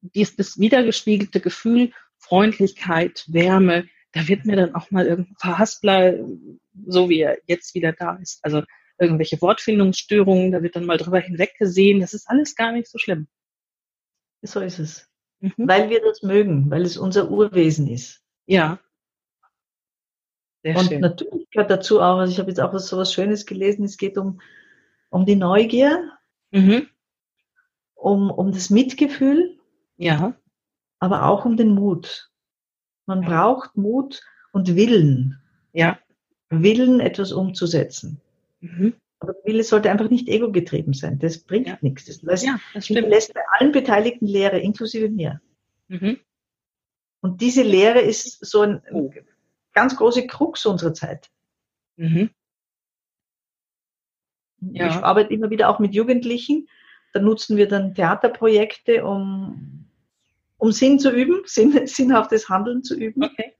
dies, 0.00 0.36
das 0.36 0.58
wiedergespiegelte 0.58 1.40
Gefühl, 1.40 1.92
Freundlichkeit, 2.18 3.24
Wärme. 3.28 3.88
Da 4.12 4.26
wird 4.26 4.44
mir 4.44 4.56
dann 4.56 4.74
auch 4.74 4.90
mal 4.90 5.06
irgendein 5.06 5.36
Verhaspler, 5.36 6.18
so 6.86 7.08
wie 7.08 7.20
er 7.20 7.38
jetzt 7.46 7.74
wieder 7.74 7.92
da 7.92 8.16
ist. 8.16 8.40
Also 8.42 8.62
irgendwelche 8.98 9.40
Wortfindungsstörungen, 9.40 10.50
da 10.50 10.62
wird 10.62 10.76
dann 10.76 10.86
mal 10.86 10.98
drüber 10.98 11.20
hinweggesehen. 11.20 12.00
Das 12.00 12.14
ist 12.14 12.28
alles 12.28 12.56
gar 12.56 12.72
nicht 12.72 12.88
so 12.88 12.98
schlimm. 12.98 13.28
So 14.42 14.60
ist 14.60 14.78
es. 14.78 15.08
Mhm. 15.40 15.52
Weil 15.56 15.90
wir 15.90 16.00
das 16.02 16.22
mögen, 16.22 16.70
weil 16.70 16.82
es 16.82 16.96
unser 16.96 17.30
Urwesen 17.30 17.86
ist. 17.88 18.22
Ja. 18.46 18.80
Sehr 20.64 20.76
und 20.76 20.88
schön. 20.88 21.00
natürlich 21.00 21.48
gehört 21.50 21.70
dazu 21.70 22.00
auch, 22.00 22.18
also 22.18 22.32
ich 22.32 22.38
habe 22.40 22.50
jetzt 22.50 22.60
auch 22.60 22.76
so 22.78 22.96
was 22.96 23.12
Schönes 23.12 23.46
gelesen, 23.46 23.84
es 23.84 23.96
geht 23.96 24.18
um 24.18 24.40
um 25.10 25.26
die 25.26 25.36
Neugier, 25.36 26.12
mhm. 26.50 26.88
um, 27.94 28.30
um 28.30 28.52
das 28.52 28.70
Mitgefühl, 28.70 29.58
ja. 29.96 30.34
aber 30.98 31.26
auch 31.26 31.44
um 31.44 31.56
den 31.56 31.74
Mut. 31.74 32.30
Man 33.06 33.22
ja. 33.22 33.28
braucht 33.28 33.76
Mut 33.76 34.20
und 34.52 34.74
Willen. 34.76 35.40
Ja. 35.72 35.98
Willen, 36.50 37.00
etwas 37.00 37.32
umzusetzen. 37.32 38.20
Mhm. 38.60 38.94
Aber 39.20 39.34
Wille 39.44 39.64
sollte 39.64 39.90
einfach 39.90 40.10
nicht 40.10 40.28
ego-getrieben 40.28 40.92
sein. 40.92 41.18
Das 41.18 41.38
bringt 41.38 41.66
ja. 41.66 41.78
nichts. 41.80 42.06
Das 42.06 42.22
lässt, 42.22 42.44
ja, 42.44 42.60
das 42.74 42.88
lässt 42.88 43.34
bei 43.34 43.42
allen 43.58 43.72
Beteiligten 43.72 44.26
Lehre, 44.26 44.60
inklusive 44.60 45.08
mir. 45.08 45.40
Mhm. 45.88 46.18
Und 47.20 47.40
diese 47.40 47.62
Lehre 47.62 48.00
ist 48.00 48.44
so 48.44 48.62
ein 48.62 48.82
oh. 48.92 49.10
ganz 49.72 49.96
große 49.96 50.26
Krux 50.26 50.64
unserer 50.66 50.94
Zeit. 50.94 51.30
Mhm. 51.96 52.30
Ja. 54.60 54.88
Ich 54.88 54.94
arbeite 54.94 55.32
immer 55.32 55.50
wieder 55.50 55.68
auch 55.68 55.78
mit 55.78 55.94
Jugendlichen. 55.94 56.68
Da 57.12 57.20
nutzen 57.20 57.56
wir 57.56 57.68
dann 57.68 57.94
Theaterprojekte, 57.94 59.04
um, 59.04 59.86
um 60.56 60.72
Sinn 60.72 60.98
zu 60.98 61.10
üben, 61.10 61.42
Sinn, 61.46 61.86
sinnhaftes 61.86 62.48
Handeln 62.48 62.82
zu 62.82 62.94
üben. 62.94 63.24
Okay. 63.24 63.54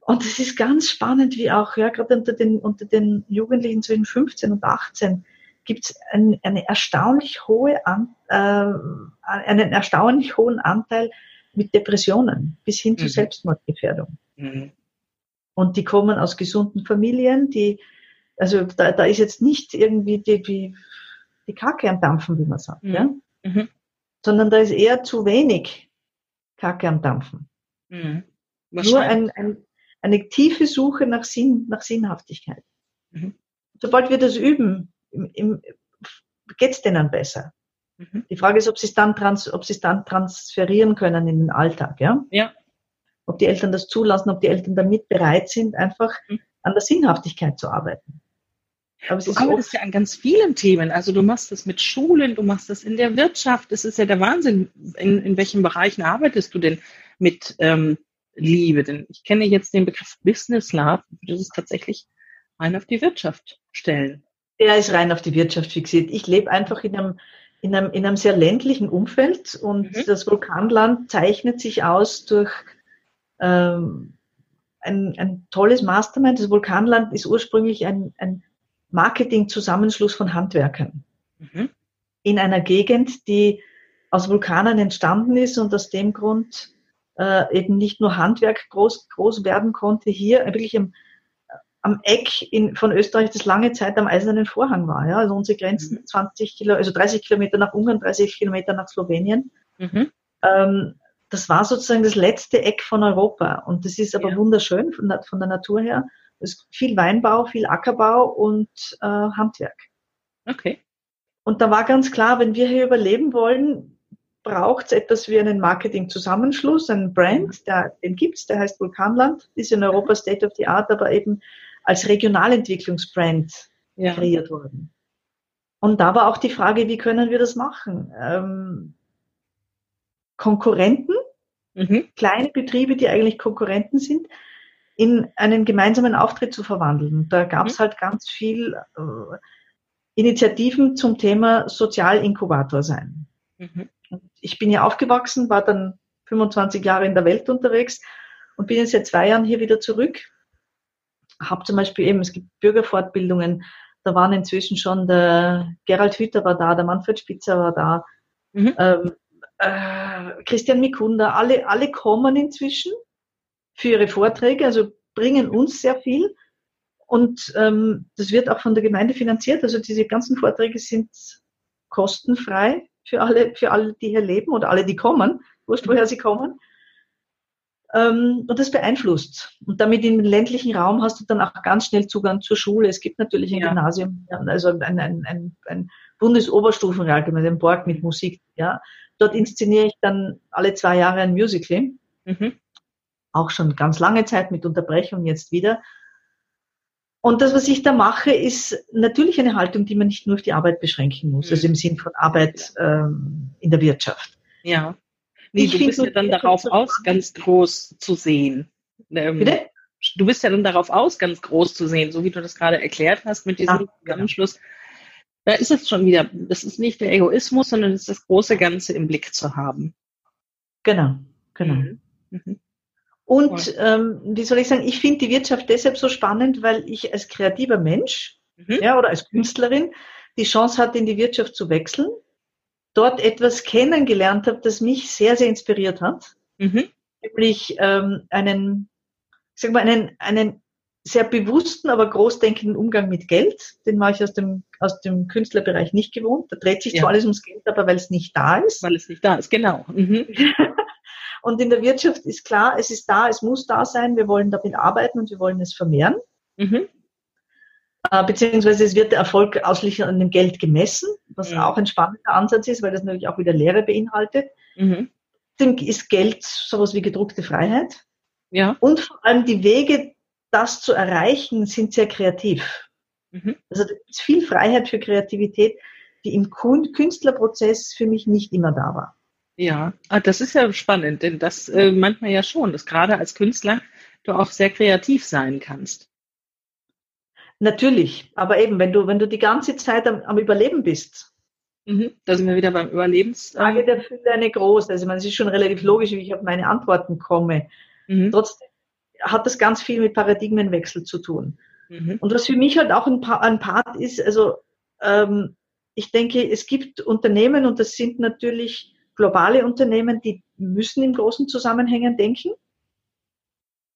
Und 0.00 0.24
es 0.24 0.38
ist 0.40 0.56
ganz 0.56 0.90
spannend, 0.90 1.36
wie 1.36 1.52
auch, 1.52 1.76
ja, 1.76 1.88
gerade 1.90 2.16
unter 2.16 2.32
den, 2.32 2.58
unter 2.58 2.84
den 2.84 3.24
Jugendlichen 3.28 3.82
zwischen 3.82 4.04
15 4.04 4.50
und 4.50 4.64
18 4.64 5.24
gibt 5.64 5.84
es 5.84 5.94
ein, 6.10 6.40
eine 6.42 6.66
erstaunlich 6.68 7.46
hohe 7.46 7.86
An, 7.86 8.16
äh, 8.28 8.72
einen 9.22 9.72
erstaunlich 9.72 10.36
hohen 10.36 10.58
Anteil 10.58 11.10
mit 11.52 11.74
Depressionen 11.74 12.56
bis 12.64 12.80
hin 12.80 12.94
mhm. 12.94 12.98
zu 12.98 13.08
Selbstmordgefährdung. 13.08 14.18
Mhm. 14.36 14.72
Und 15.54 15.76
die 15.76 15.84
kommen 15.84 16.18
aus 16.18 16.36
gesunden 16.36 16.84
Familien, 16.86 17.50
die 17.50 17.78
also 18.40 18.64
da, 18.64 18.92
da 18.92 19.04
ist 19.04 19.18
jetzt 19.18 19.42
nicht 19.42 19.74
irgendwie 19.74 20.18
die, 20.18 20.42
die, 20.42 20.76
die 21.46 21.54
Kacke 21.54 21.88
am 21.90 22.00
Dampfen, 22.00 22.38
wie 22.38 22.46
man 22.46 22.58
sagt, 22.58 22.82
mhm. 22.82 22.94
ja? 22.94 23.10
Mhm. 23.42 23.68
sondern 24.24 24.50
da 24.50 24.58
ist 24.58 24.70
eher 24.70 25.02
zu 25.02 25.24
wenig 25.24 25.90
Kacke 26.56 26.88
am 26.88 27.02
Dampfen. 27.02 27.48
Mhm. 27.88 28.24
Nur 28.70 29.00
ein, 29.00 29.30
ein, 29.30 29.56
eine 30.02 30.28
tiefe 30.28 30.66
Suche 30.66 31.06
nach 31.06 31.24
Sinn, 31.24 31.66
nach 31.68 31.82
Sinnhaftigkeit. 31.82 32.62
Mhm. 33.10 33.34
Sobald 33.80 34.10
wir 34.10 34.18
das 34.18 34.36
üben, 34.36 34.92
im, 35.10 35.30
im, 35.34 35.62
geht's 36.58 36.82
denen 36.82 37.10
besser. 37.10 37.52
Mhm. 37.98 38.24
Die 38.30 38.36
Frage 38.36 38.58
ist, 38.58 38.68
ob 38.68 38.78
sie 38.78 38.86
es 38.86 38.94
dann 38.94 39.16
trans, 39.16 39.52
ob 39.52 39.66
dann 39.80 40.04
transferieren 40.04 40.94
können 40.94 41.28
in 41.28 41.38
den 41.40 41.50
Alltag, 41.50 42.00
ja? 42.00 42.24
Ja. 42.30 42.52
Ob 43.26 43.38
die 43.38 43.46
Eltern 43.46 43.72
das 43.72 43.88
zulassen, 43.88 44.30
ob 44.30 44.40
die 44.40 44.48
Eltern 44.48 44.74
damit 44.74 45.08
bereit 45.08 45.48
sind, 45.48 45.74
einfach 45.76 46.14
mhm. 46.28 46.40
an 46.62 46.72
der 46.72 46.80
Sinnhaftigkeit 46.80 47.58
zu 47.58 47.70
arbeiten. 47.70 48.19
Aber 49.08 49.20
du 49.20 49.32
arbeitest 49.34 49.72
ja 49.72 49.80
an 49.80 49.90
ganz 49.90 50.14
vielen 50.14 50.54
Themen. 50.54 50.90
Also 50.90 51.12
du 51.12 51.22
machst 51.22 51.50
das 51.52 51.66
mit 51.66 51.80
Schulen, 51.80 52.34
du 52.34 52.42
machst 52.42 52.68
das 52.68 52.84
in 52.84 52.96
der 52.96 53.16
Wirtschaft. 53.16 53.72
Das 53.72 53.84
ist 53.84 53.98
ja 53.98 54.04
der 54.04 54.20
Wahnsinn. 54.20 54.70
In, 54.96 55.22
in 55.22 55.36
welchen 55.36 55.62
Bereichen 55.62 56.02
arbeitest 56.02 56.54
du 56.54 56.58
denn 56.58 56.80
mit 57.18 57.56
ähm, 57.58 57.98
Liebe? 58.34 58.84
Denn 58.84 59.06
ich 59.08 59.24
kenne 59.24 59.46
jetzt 59.46 59.72
den 59.72 59.86
Begriff 59.86 60.16
Business 60.22 60.72
Love. 60.72 61.02
Das 61.22 61.40
ist 61.40 61.52
tatsächlich 61.54 62.06
rein 62.58 62.76
auf 62.76 62.84
die 62.84 63.00
Wirtschaft 63.00 63.58
stellen. 63.72 64.22
Er 64.58 64.76
ist 64.76 64.92
rein 64.92 65.10
auf 65.10 65.22
die 65.22 65.34
Wirtschaft 65.34 65.72
fixiert. 65.72 66.10
Ich 66.10 66.26
lebe 66.26 66.50
einfach 66.50 66.84
in 66.84 66.94
einem, 66.94 67.18
in 67.62 67.74
einem, 67.74 67.92
in 67.92 68.04
einem 68.04 68.16
sehr 68.16 68.36
ländlichen 68.36 68.90
Umfeld 68.90 69.54
und 69.54 69.96
mhm. 69.96 70.04
das 70.06 70.26
Vulkanland 70.26 71.10
zeichnet 71.10 71.60
sich 71.60 71.82
aus 71.82 72.26
durch 72.26 72.52
ähm, 73.40 74.18
ein, 74.80 75.14
ein 75.16 75.46
tolles 75.50 75.80
Mastermind. 75.80 76.38
Das 76.38 76.50
Vulkanland 76.50 77.14
ist 77.14 77.24
ursprünglich 77.24 77.86
ein, 77.86 78.14
ein 78.18 78.42
Marketing-Zusammenschluss 78.90 80.14
von 80.14 80.34
Handwerkern. 80.34 81.04
Mhm. 81.38 81.70
In 82.22 82.38
einer 82.38 82.60
Gegend, 82.60 83.26
die 83.28 83.62
aus 84.10 84.28
Vulkanen 84.28 84.78
entstanden 84.78 85.36
ist 85.36 85.58
und 85.58 85.72
aus 85.74 85.90
dem 85.90 86.12
Grund 86.12 86.74
äh, 87.16 87.56
eben 87.56 87.76
nicht 87.76 88.00
nur 88.00 88.16
Handwerk 88.16 88.68
groß, 88.70 89.08
groß 89.08 89.44
werden 89.44 89.72
konnte, 89.72 90.10
hier 90.10 90.44
wirklich 90.46 90.76
am, 90.76 90.92
am 91.82 92.00
Eck 92.02 92.42
in, 92.52 92.76
von 92.76 92.92
Österreich, 92.92 93.30
das 93.30 93.44
lange 93.44 93.72
Zeit 93.72 93.96
am 93.98 94.06
Eisernen 94.06 94.46
Vorhang 94.46 94.88
war. 94.88 95.08
Ja? 95.08 95.18
Also 95.18 95.34
unsere 95.34 95.56
Grenzen 95.56 95.98
mhm. 95.98 96.06
20 96.06 96.56
Kilo, 96.56 96.74
also 96.74 96.90
30 96.90 97.26
Kilometer 97.26 97.58
nach 97.58 97.72
Ungarn, 97.72 98.00
30 98.00 98.36
Kilometer 98.36 98.72
nach 98.72 98.88
Slowenien. 98.88 99.50
Mhm. 99.78 100.10
Ähm, 100.42 100.94
das 101.30 101.48
war 101.48 101.64
sozusagen 101.64 102.02
das 102.02 102.16
letzte 102.16 102.62
Eck 102.62 102.82
von 102.82 103.02
Europa. 103.02 103.62
Und 103.66 103.84
das 103.84 103.98
ist 103.98 104.16
aber 104.16 104.30
ja. 104.30 104.36
wunderschön 104.36 104.92
von 104.92 105.08
der, 105.08 105.22
von 105.22 105.38
der 105.38 105.48
Natur 105.48 105.80
her. 105.80 106.04
Es 106.40 106.52
ist 106.52 106.66
viel 106.70 106.96
Weinbau, 106.96 107.44
viel 107.44 107.66
Ackerbau 107.66 108.24
und 108.24 108.68
äh, 109.00 109.06
Handwerk. 109.06 109.78
Okay. 110.46 110.80
Und 111.44 111.60
da 111.60 111.70
war 111.70 111.84
ganz 111.84 112.10
klar, 112.10 112.38
wenn 112.38 112.54
wir 112.54 112.68
hier 112.68 112.84
überleben 112.84 113.32
wollen, 113.32 113.98
braucht 114.42 114.86
es 114.86 114.92
etwas 114.92 115.28
wie 115.28 115.38
einen 115.38 115.60
Marketing-Zusammenschluss, 115.60 116.88
einen 116.90 117.12
Brand, 117.12 117.66
der, 117.66 117.96
den 118.02 118.16
gibt's, 118.16 118.46
der 118.46 118.58
heißt 118.58 118.80
Vulkanland, 118.80 119.50
ist 119.54 119.72
in 119.72 119.84
Europa 119.84 120.14
State 120.14 120.46
of 120.46 120.52
the 120.56 120.66
Art, 120.66 120.90
aber 120.90 121.12
eben 121.12 121.40
als 121.84 122.08
Regionalentwicklungsbrand 122.08 123.70
ja. 123.96 124.14
kreiert 124.14 124.50
worden. 124.50 124.92
Und 125.80 126.00
da 126.00 126.14
war 126.14 126.28
auch 126.28 126.38
die 126.38 126.50
Frage, 126.50 126.88
wie 126.88 126.98
können 126.98 127.30
wir 127.30 127.38
das 127.38 127.56
machen? 127.56 128.12
Ähm, 128.18 128.94
Konkurrenten, 130.36 131.14
mhm. 131.74 132.08
kleine 132.16 132.48
Betriebe, 132.48 132.96
die 132.96 133.08
eigentlich 133.08 133.38
Konkurrenten 133.38 133.98
sind, 133.98 134.26
in 135.00 135.32
einen 135.36 135.64
gemeinsamen 135.64 136.14
Auftritt 136.14 136.52
zu 136.52 136.62
verwandeln. 136.62 137.26
Da 137.30 137.44
gab 137.44 137.68
es 137.68 137.78
mhm. 137.78 137.84
halt 137.84 137.98
ganz 137.98 138.28
viel 138.28 138.74
äh, 138.98 139.36
Initiativen 140.14 140.94
zum 140.94 141.16
Thema 141.16 141.70
Sozialinkubator 141.70 142.82
sein. 142.82 143.26
Mhm. 143.56 143.88
Ich 144.42 144.58
bin 144.58 144.70
ja 144.70 144.84
aufgewachsen, 144.84 145.48
war 145.48 145.64
dann 145.64 145.98
25 146.26 146.84
Jahre 146.84 147.06
in 147.06 147.14
der 147.14 147.24
Welt 147.24 147.48
unterwegs 147.48 148.02
und 148.58 148.66
bin 148.66 148.76
jetzt 148.76 148.92
seit 148.92 149.06
zwei 149.06 149.28
Jahren 149.28 149.46
hier 149.46 149.58
wieder 149.58 149.80
zurück. 149.80 150.20
Habe 151.42 151.64
zum 151.64 151.76
Beispiel 151.76 152.06
eben, 152.06 152.20
es 152.20 152.32
gibt 152.32 152.48
Bürgerfortbildungen, 152.60 153.64
da 154.04 154.14
waren 154.14 154.34
inzwischen 154.34 154.76
schon 154.76 155.06
der 155.06 155.76
Gerald 155.86 156.18
Hüther 156.18 156.44
war 156.44 156.58
da, 156.58 156.74
der 156.74 156.84
Manfred 156.84 157.18
Spitzer 157.18 157.58
war 157.58 157.72
da, 157.72 158.04
mhm. 158.52 158.74
ähm, 158.76 159.12
äh, 159.56 160.42
Christian 160.44 160.80
Mikunda, 160.80 161.32
alle, 161.32 161.66
alle 161.66 161.90
kommen 161.90 162.36
inzwischen 162.36 162.92
für 163.80 163.88
ihre 163.88 164.08
Vorträge, 164.08 164.66
also 164.66 164.92
bringen 165.14 165.48
uns 165.48 165.80
sehr 165.80 165.96
viel. 166.00 166.34
Und 167.06 167.52
ähm, 167.56 168.10
das 168.16 168.30
wird 168.30 168.48
auch 168.48 168.60
von 168.60 168.74
der 168.74 168.82
Gemeinde 168.82 169.14
finanziert. 169.14 169.64
Also 169.64 169.78
diese 169.80 170.04
ganzen 170.04 170.36
Vorträge 170.36 170.78
sind 170.78 171.08
kostenfrei 171.88 172.88
für 173.04 173.22
alle, 173.22 173.54
für 173.54 173.72
alle, 173.72 173.94
die 173.94 174.10
hier 174.10 174.20
leben 174.20 174.52
oder 174.52 174.68
alle, 174.68 174.84
die 174.84 174.96
kommen, 174.96 175.40
wurscht, 175.66 175.88
woher 175.88 176.06
sie 176.06 176.18
kommen. 176.18 176.60
Ähm, 177.94 178.44
und 178.46 178.58
das 178.58 178.70
beeinflusst. 178.70 179.58
Und 179.66 179.80
damit 179.80 180.04
im 180.04 180.20
ländlichen 180.20 180.76
Raum 180.76 181.02
hast 181.02 181.18
du 181.18 181.24
dann 181.24 181.40
auch 181.40 181.52
ganz 181.62 181.86
schnell 181.86 182.06
Zugang 182.06 182.42
zur 182.42 182.58
Schule. 182.58 182.86
Es 182.88 183.00
gibt 183.00 183.18
natürlich 183.18 183.52
ein 183.52 183.60
ja. 183.60 183.68
Gymnasium, 183.68 184.28
also 184.46 184.68
ein, 184.68 185.00
ein, 185.00 185.24
ein, 185.26 185.56
ein 185.66 185.90
Bundesoberstufenrealgymnasium, 186.18 187.54
ein 187.54 187.58
Borg 187.58 187.86
mit 187.86 188.02
Musik. 188.02 188.42
Ja. 188.54 188.80
Dort 189.18 189.34
inszeniere 189.34 189.86
ich 189.86 189.94
dann 190.02 190.38
alle 190.50 190.74
zwei 190.74 190.98
Jahre 190.98 191.22
ein 191.22 191.32
Musical. 191.32 191.90
Mhm. 192.26 192.52
Auch 193.32 193.50
schon 193.50 193.76
ganz 193.76 193.98
lange 193.98 194.24
Zeit 194.24 194.50
mit 194.50 194.66
Unterbrechung 194.66 195.26
jetzt 195.26 195.52
wieder. 195.52 195.82
Und 197.22 197.42
das, 197.42 197.52
was 197.52 197.68
ich 197.68 197.82
da 197.82 197.92
mache, 197.92 198.32
ist 198.32 198.86
natürlich 198.92 199.38
eine 199.38 199.54
Haltung, 199.54 199.84
die 199.84 199.94
man 199.94 200.06
nicht 200.06 200.26
nur 200.26 200.36
auf 200.36 200.42
die 200.42 200.54
Arbeit 200.54 200.80
beschränken 200.80 201.30
muss, 201.30 201.50
also 201.50 201.66
im 201.66 201.74
Sinn 201.74 201.98
von 201.98 202.12
Arbeit 202.14 202.72
ähm, 202.78 203.50
in 203.60 203.70
der 203.70 203.80
Wirtschaft. 203.80 204.38
Ja. 204.62 204.96
Nee, 205.52 205.64
ich 205.64 205.72
du 205.72 205.86
bist 205.86 205.98
ja 205.98 206.10
dann 206.10 206.30
darauf 206.30 206.64
aus, 206.64 207.02
ganz 207.02 207.34
groß 207.34 207.96
zu 207.98 208.14
sehen. 208.14 208.70
Ähm, 209.10 209.40
Bitte? 209.40 209.66
Du 210.16 210.24
bist 210.24 210.42
ja 210.42 210.50
dann 210.50 210.64
darauf 210.64 210.88
aus, 210.88 211.18
ganz 211.18 211.42
groß 211.42 211.74
zu 211.74 211.86
sehen, 211.86 212.10
so 212.10 212.24
wie 212.24 212.30
du 212.30 212.40
das 212.40 212.54
gerade 212.54 212.80
erklärt 212.80 213.24
hast 213.26 213.44
mit 213.44 213.58
diesem 213.58 213.80
ja, 213.80 213.86
Zusammenschluss. 214.02 214.54
Genau. 214.54 214.66
Da 215.44 215.52
ist 215.54 215.70
es 215.70 215.88
schon 215.88 216.06
wieder, 216.06 216.30
das 216.32 216.64
ist 216.64 216.78
nicht 216.78 217.00
der 217.00 217.12
Egoismus, 217.12 217.70
sondern 217.70 217.92
es 217.92 218.02
ist 218.02 218.08
das 218.08 218.26
große 218.26 218.56
Ganze 218.56 218.94
im 218.94 219.06
Blick 219.06 219.34
zu 219.34 219.56
haben. 219.56 219.94
Genau, 220.84 221.18
genau. 221.52 221.74
Mhm. 221.74 222.00
Mhm. 222.30 222.60
Und 223.30 223.76
ähm, 223.78 224.20
wie 224.24 224.42
soll 224.42 224.58
ich 224.58 224.66
sagen, 224.66 224.82
ich 224.82 224.98
finde 224.98 225.18
die 225.18 225.30
Wirtschaft 225.30 225.68
deshalb 225.68 225.96
so 225.96 226.08
spannend, 226.08 226.62
weil 226.62 226.82
ich 226.90 227.12
als 227.12 227.28
kreativer 227.28 227.78
Mensch 227.78 228.40
mhm. 228.56 228.80
ja, 228.82 228.98
oder 228.98 229.08
als 229.08 229.30
Künstlerin 229.30 229.92
die 230.36 230.42
Chance 230.42 230.82
hatte, 230.82 230.98
in 230.98 231.06
die 231.06 231.16
Wirtschaft 231.16 231.54
zu 231.54 231.68
wechseln, 231.68 232.08
dort 232.92 233.20
etwas 233.20 233.62
kennengelernt 233.62 234.48
habe, 234.48 234.58
das 234.60 234.80
mich 234.80 235.12
sehr, 235.12 235.36
sehr 235.36 235.46
inspiriert 235.46 236.00
hat. 236.00 236.34
Mhm. 236.58 236.88
Nämlich 237.22 237.76
ähm, 237.78 238.26
einen, 238.30 238.88
ich 239.54 239.62
sag 239.62 239.70
mal, 239.70 239.86
einen, 239.86 240.16
einen 240.18 240.60
sehr 241.04 241.22
bewussten, 241.22 241.88
aber 241.88 242.10
großdenkenden 242.10 242.76
Umgang 242.76 243.08
mit 243.08 243.28
Geld. 243.28 243.62
Den 243.86 244.00
war 244.00 244.10
ich 244.10 244.24
aus 244.24 244.32
dem, 244.32 244.64
aus 244.80 245.00
dem 245.02 245.28
Künstlerbereich 245.28 245.92
nicht 245.92 246.12
gewohnt. 246.12 246.50
Da 246.50 246.56
dreht 246.56 246.82
sich 246.82 246.94
ja. 246.94 247.02
zwar 247.02 247.10
alles 247.10 247.22
ums 247.22 247.42
Geld, 247.42 247.62
aber 247.68 247.86
weil 247.86 247.94
es 247.94 248.10
nicht 248.10 248.36
da 248.36 248.58
ist. 248.58 248.82
Weil 248.82 248.96
es 248.96 249.08
nicht 249.08 249.24
da 249.24 249.36
ist, 249.36 249.50
genau. 249.50 249.84
Mhm. 249.86 250.26
Und 251.42 251.60
in 251.60 251.70
der 251.70 251.82
Wirtschaft 251.82 252.24
ist 252.26 252.44
klar, 252.44 252.76
es 252.78 252.90
ist 252.90 253.06
da, 253.06 253.28
es 253.28 253.42
muss 253.42 253.66
da 253.66 253.84
sein, 253.84 254.16
wir 254.16 254.28
wollen 254.28 254.50
damit 254.50 254.74
arbeiten 254.74 255.18
und 255.18 255.30
wir 255.30 255.38
wollen 255.38 255.60
es 255.60 255.74
vermehren. 255.74 256.16
Mhm. 256.56 256.88
Äh, 258.10 258.24
beziehungsweise 258.24 258.84
es 258.84 258.94
wird 258.94 259.12
der 259.12 259.18
Erfolg 259.18 259.62
ausschließlich 259.62 260.06
an 260.06 260.18
dem 260.18 260.30
Geld 260.30 260.58
gemessen, 260.58 261.08
was 261.28 261.50
mhm. 261.50 261.58
auch 261.58 261.76
ein 261.76 261.86
spannender 261.86 262.32
Ansatz 262.32 262.66
ist, 262.68 262.82
weil 262.82 262.92
das 262.92 263.02
natürlich 263.02 263.28
auch 263.28 263.38
wieder 263.38 263.52
Lehre 263.52 263.82
beinhaltet. 263.82 264.50
Mhm. 264.76 265.10
Ist 265.58 266.08
Geld 266.08 266.42
sowas 266.42 266.94
wie 266.94 267.02
gedruckte 267.02 267.42
Freiheit. 267.42 268.06
Ja. 268.50 268.78
Und 268.80 269.00
vor 269.00 269.18
allem 269.22 269.44
die 269.44 269.62
Wege, 269.62 270.14
das 270.50 270.80
zu 270.80 270.94
erreichen, 270.94 271.66
sind 271.66 271.92
sehr 271.92 272.08
kreativ. 272.08 272.88
Mhm. 273.30 273.56
Also 273.68 273.84
da 273.84 273.90
gibt 273.90 274.16
viel 274.16 274.40
Freiheit 274.40 274.88
für 274.88 274.98
Kreativität, 274.98 275.78
die 276.24 276.34
im 276.34 276.50
Künstlerprozess 276.50 277.92
für 277.94 278.06
mich 278.06 278.26
nicht 278.26 278.52
immer 278.54 278.72
da 278.72 278.94
war. 278.94 279.16
Ja, 279.60 279.92
ah, 280.08 280.20
das 280.20 280.40
ist 280.40 280.54
ja 280.54 280.72
spannend, 280.72 281.22
denn 281.22 281.38
das 281.38 281.68
äh, 281.68 281.92
manchmal 281.92 282.30
ja 282.30 282.42
schon, 282.42 282.72
dass 282.72 282.86
gerade 282.86 283.18
als 283.18 283.34
Künstler 283.34 283.82
du 284.22 284.32
auch 284.32 284.46
sehr 284.46 284.70
kreativ 284.70 285.22
sein 285.26 285.60
kannst. 285.60 286.08
Natürlich, 287.58 288.32
aber 288.36 288.56
eben, 288.56 288.78
wenn 288.78 288.94
du, 288.94 289.06
wenn 289.06 289.18
du 289.18 289.28
die 289.28 289.38
ganze 289.38 289.76
Zeit 289.76 290.06
am, 290.06 290.22
am 290.22 290.38
Überleben 290.38 290.82
bist. 290.82 291.34
Mhm, 291.84 292.12
da 292.24 292.36
sind 292.36 292.46
wir 292.46 292.56
wieder 292.56 292.70
beim 292.70 292.88
Überlebens. 292.88 293.50
Frage 293.50 293.84
der 293.84 294.00
Fülle 294.00 294.32
eine 294.32 294.50
große. 294.50 294.90
Also 294.92 295.06
man, 295.06 295.18
es 295.18 295.26
ist 295.26 295.34
schon 295.34 295.48
relativ 295.48 295.82
logisch, 295.82 296.12
wie 296.12 296.20
ich 296.20 296.34
auf 296.34 296.40
meine 296.40 296.66
Antworten 296.66 297.18
komme. 297.18 297.68
Mhm. 298.08 298.30
Trotzdem 298.30 298.68
hat 299.20 299.44
das 299.44 299.58
ganz 299.58 299.82
viel 299.82 300.00
mit 300.00 300.14
Paradigmenwechsel 300.14 301.04
zu 301.04 301.18
tun. 301.18 301.58
Mhm. 301.90 302.16
Und 302.18 302.32
was 302.32 302.46
für 302.46 302.56
mich 302.56 302.78
halt 302.78 302.92
auch 302.92 303.06
ein, 303.06 303.20
pa 303.20 303.36
ein 303.36 303.58
Part 303.58 303.96
ist, 303.96 304.22
also 304.22 304.54
ähm, 305.02 305.54
ich 305.94 306.12
denke, 306.12 306.50
es 306.50 306.64
gibt 306.64 307.02
Unternehmen 307.02 307.66
und 307.66 307.78
das 307.78 307.92
sind 307.92 308.20
natürlich 308.20 308.94
globale 309.20 309.66
Unternehmen, 309.66 310.22
die 310.22 310.42
müssen 310.56 311.02
in 311.02 311.12
großen 311.12 311.46
Zusammenhängen 311.46 312.16
denken. 312.16 312.52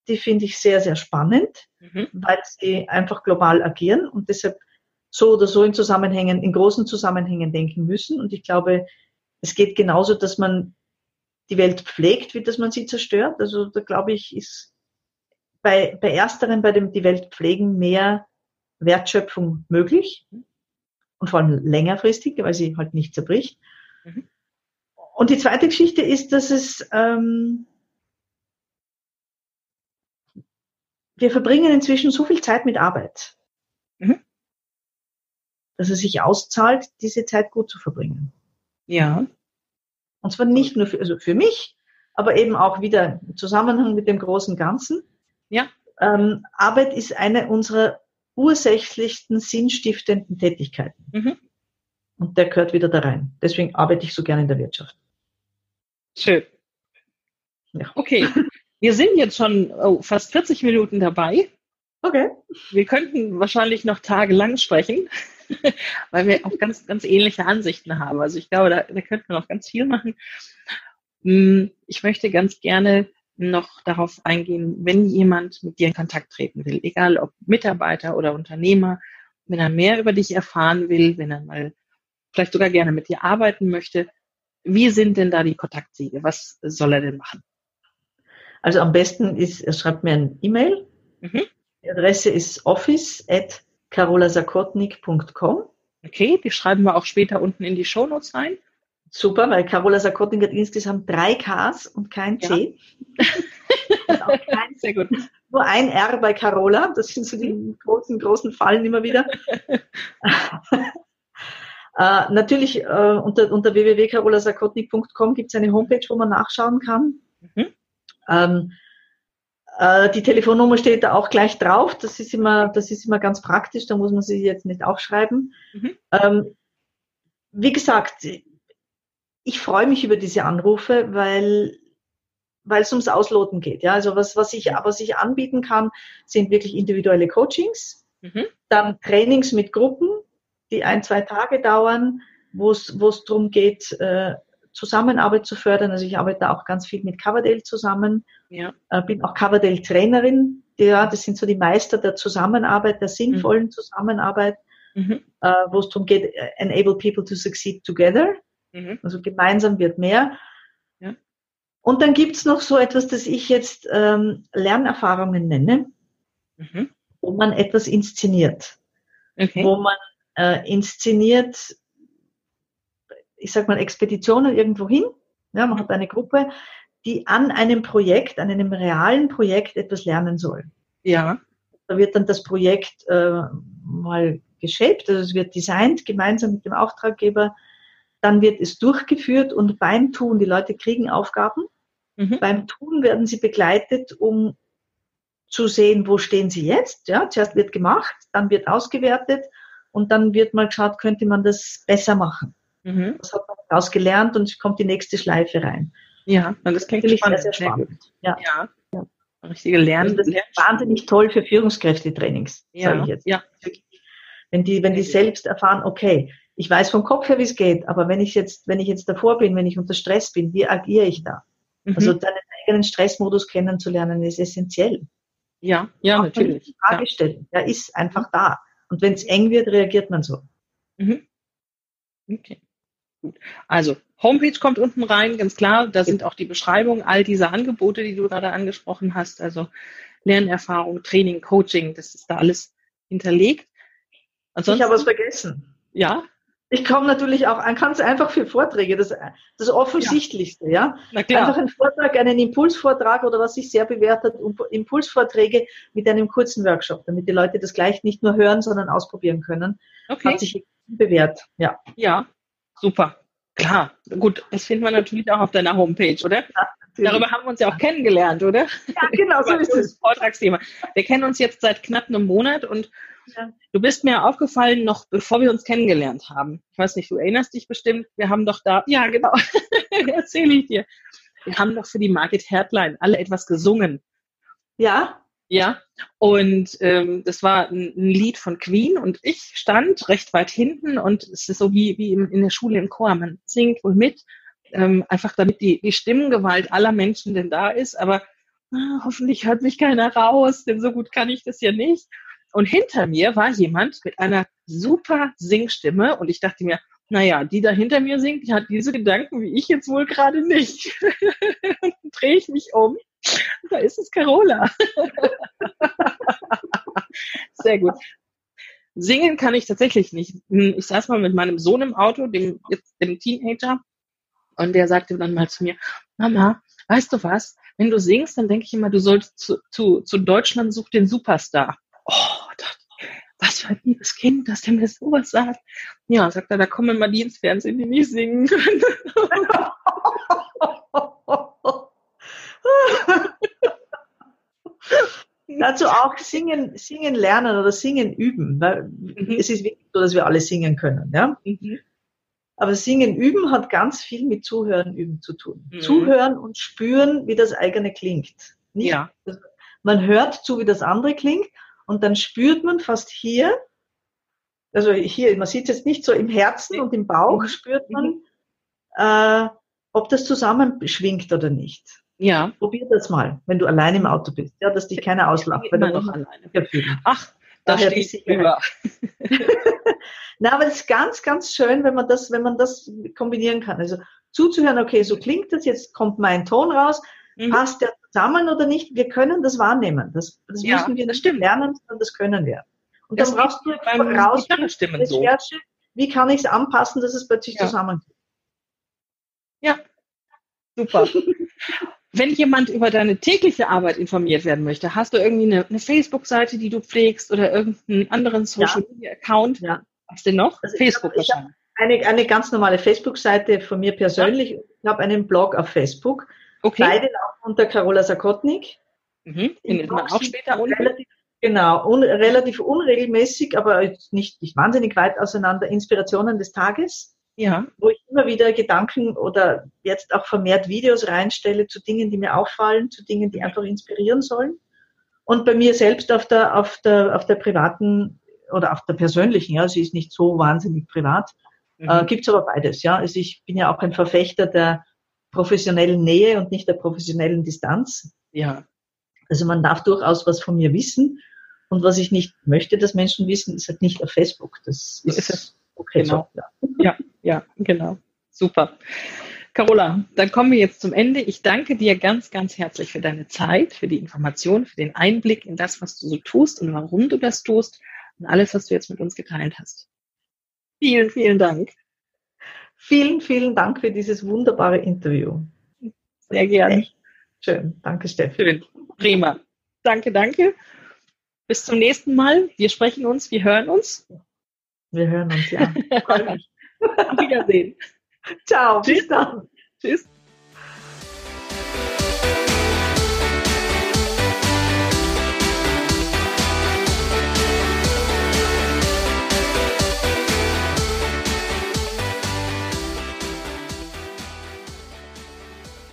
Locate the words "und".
4.07-4.29, 8.21-8.35, 21.17-21.31, 25.15-25.31, 40.21-40.31, 52.17-52.37, 101.87-102.11, 161.81-162.03, 189.53-189.79, 199.95-200.11, 204.37-204.43, 228.89-229.03, 272.65-272.91, 286.19-286.79, 288.97-289.19, 290.97-291.23, 302.55-302.67, 306.19-306.29, 324.57-324.73, 356.39-356.59, 361.87-362.03, 366.81-366.93, 393.09-393.21, 435.25-435.45, 446.39-446.51, 451.69-451.83, 466.61-466.73, 468.19-468.27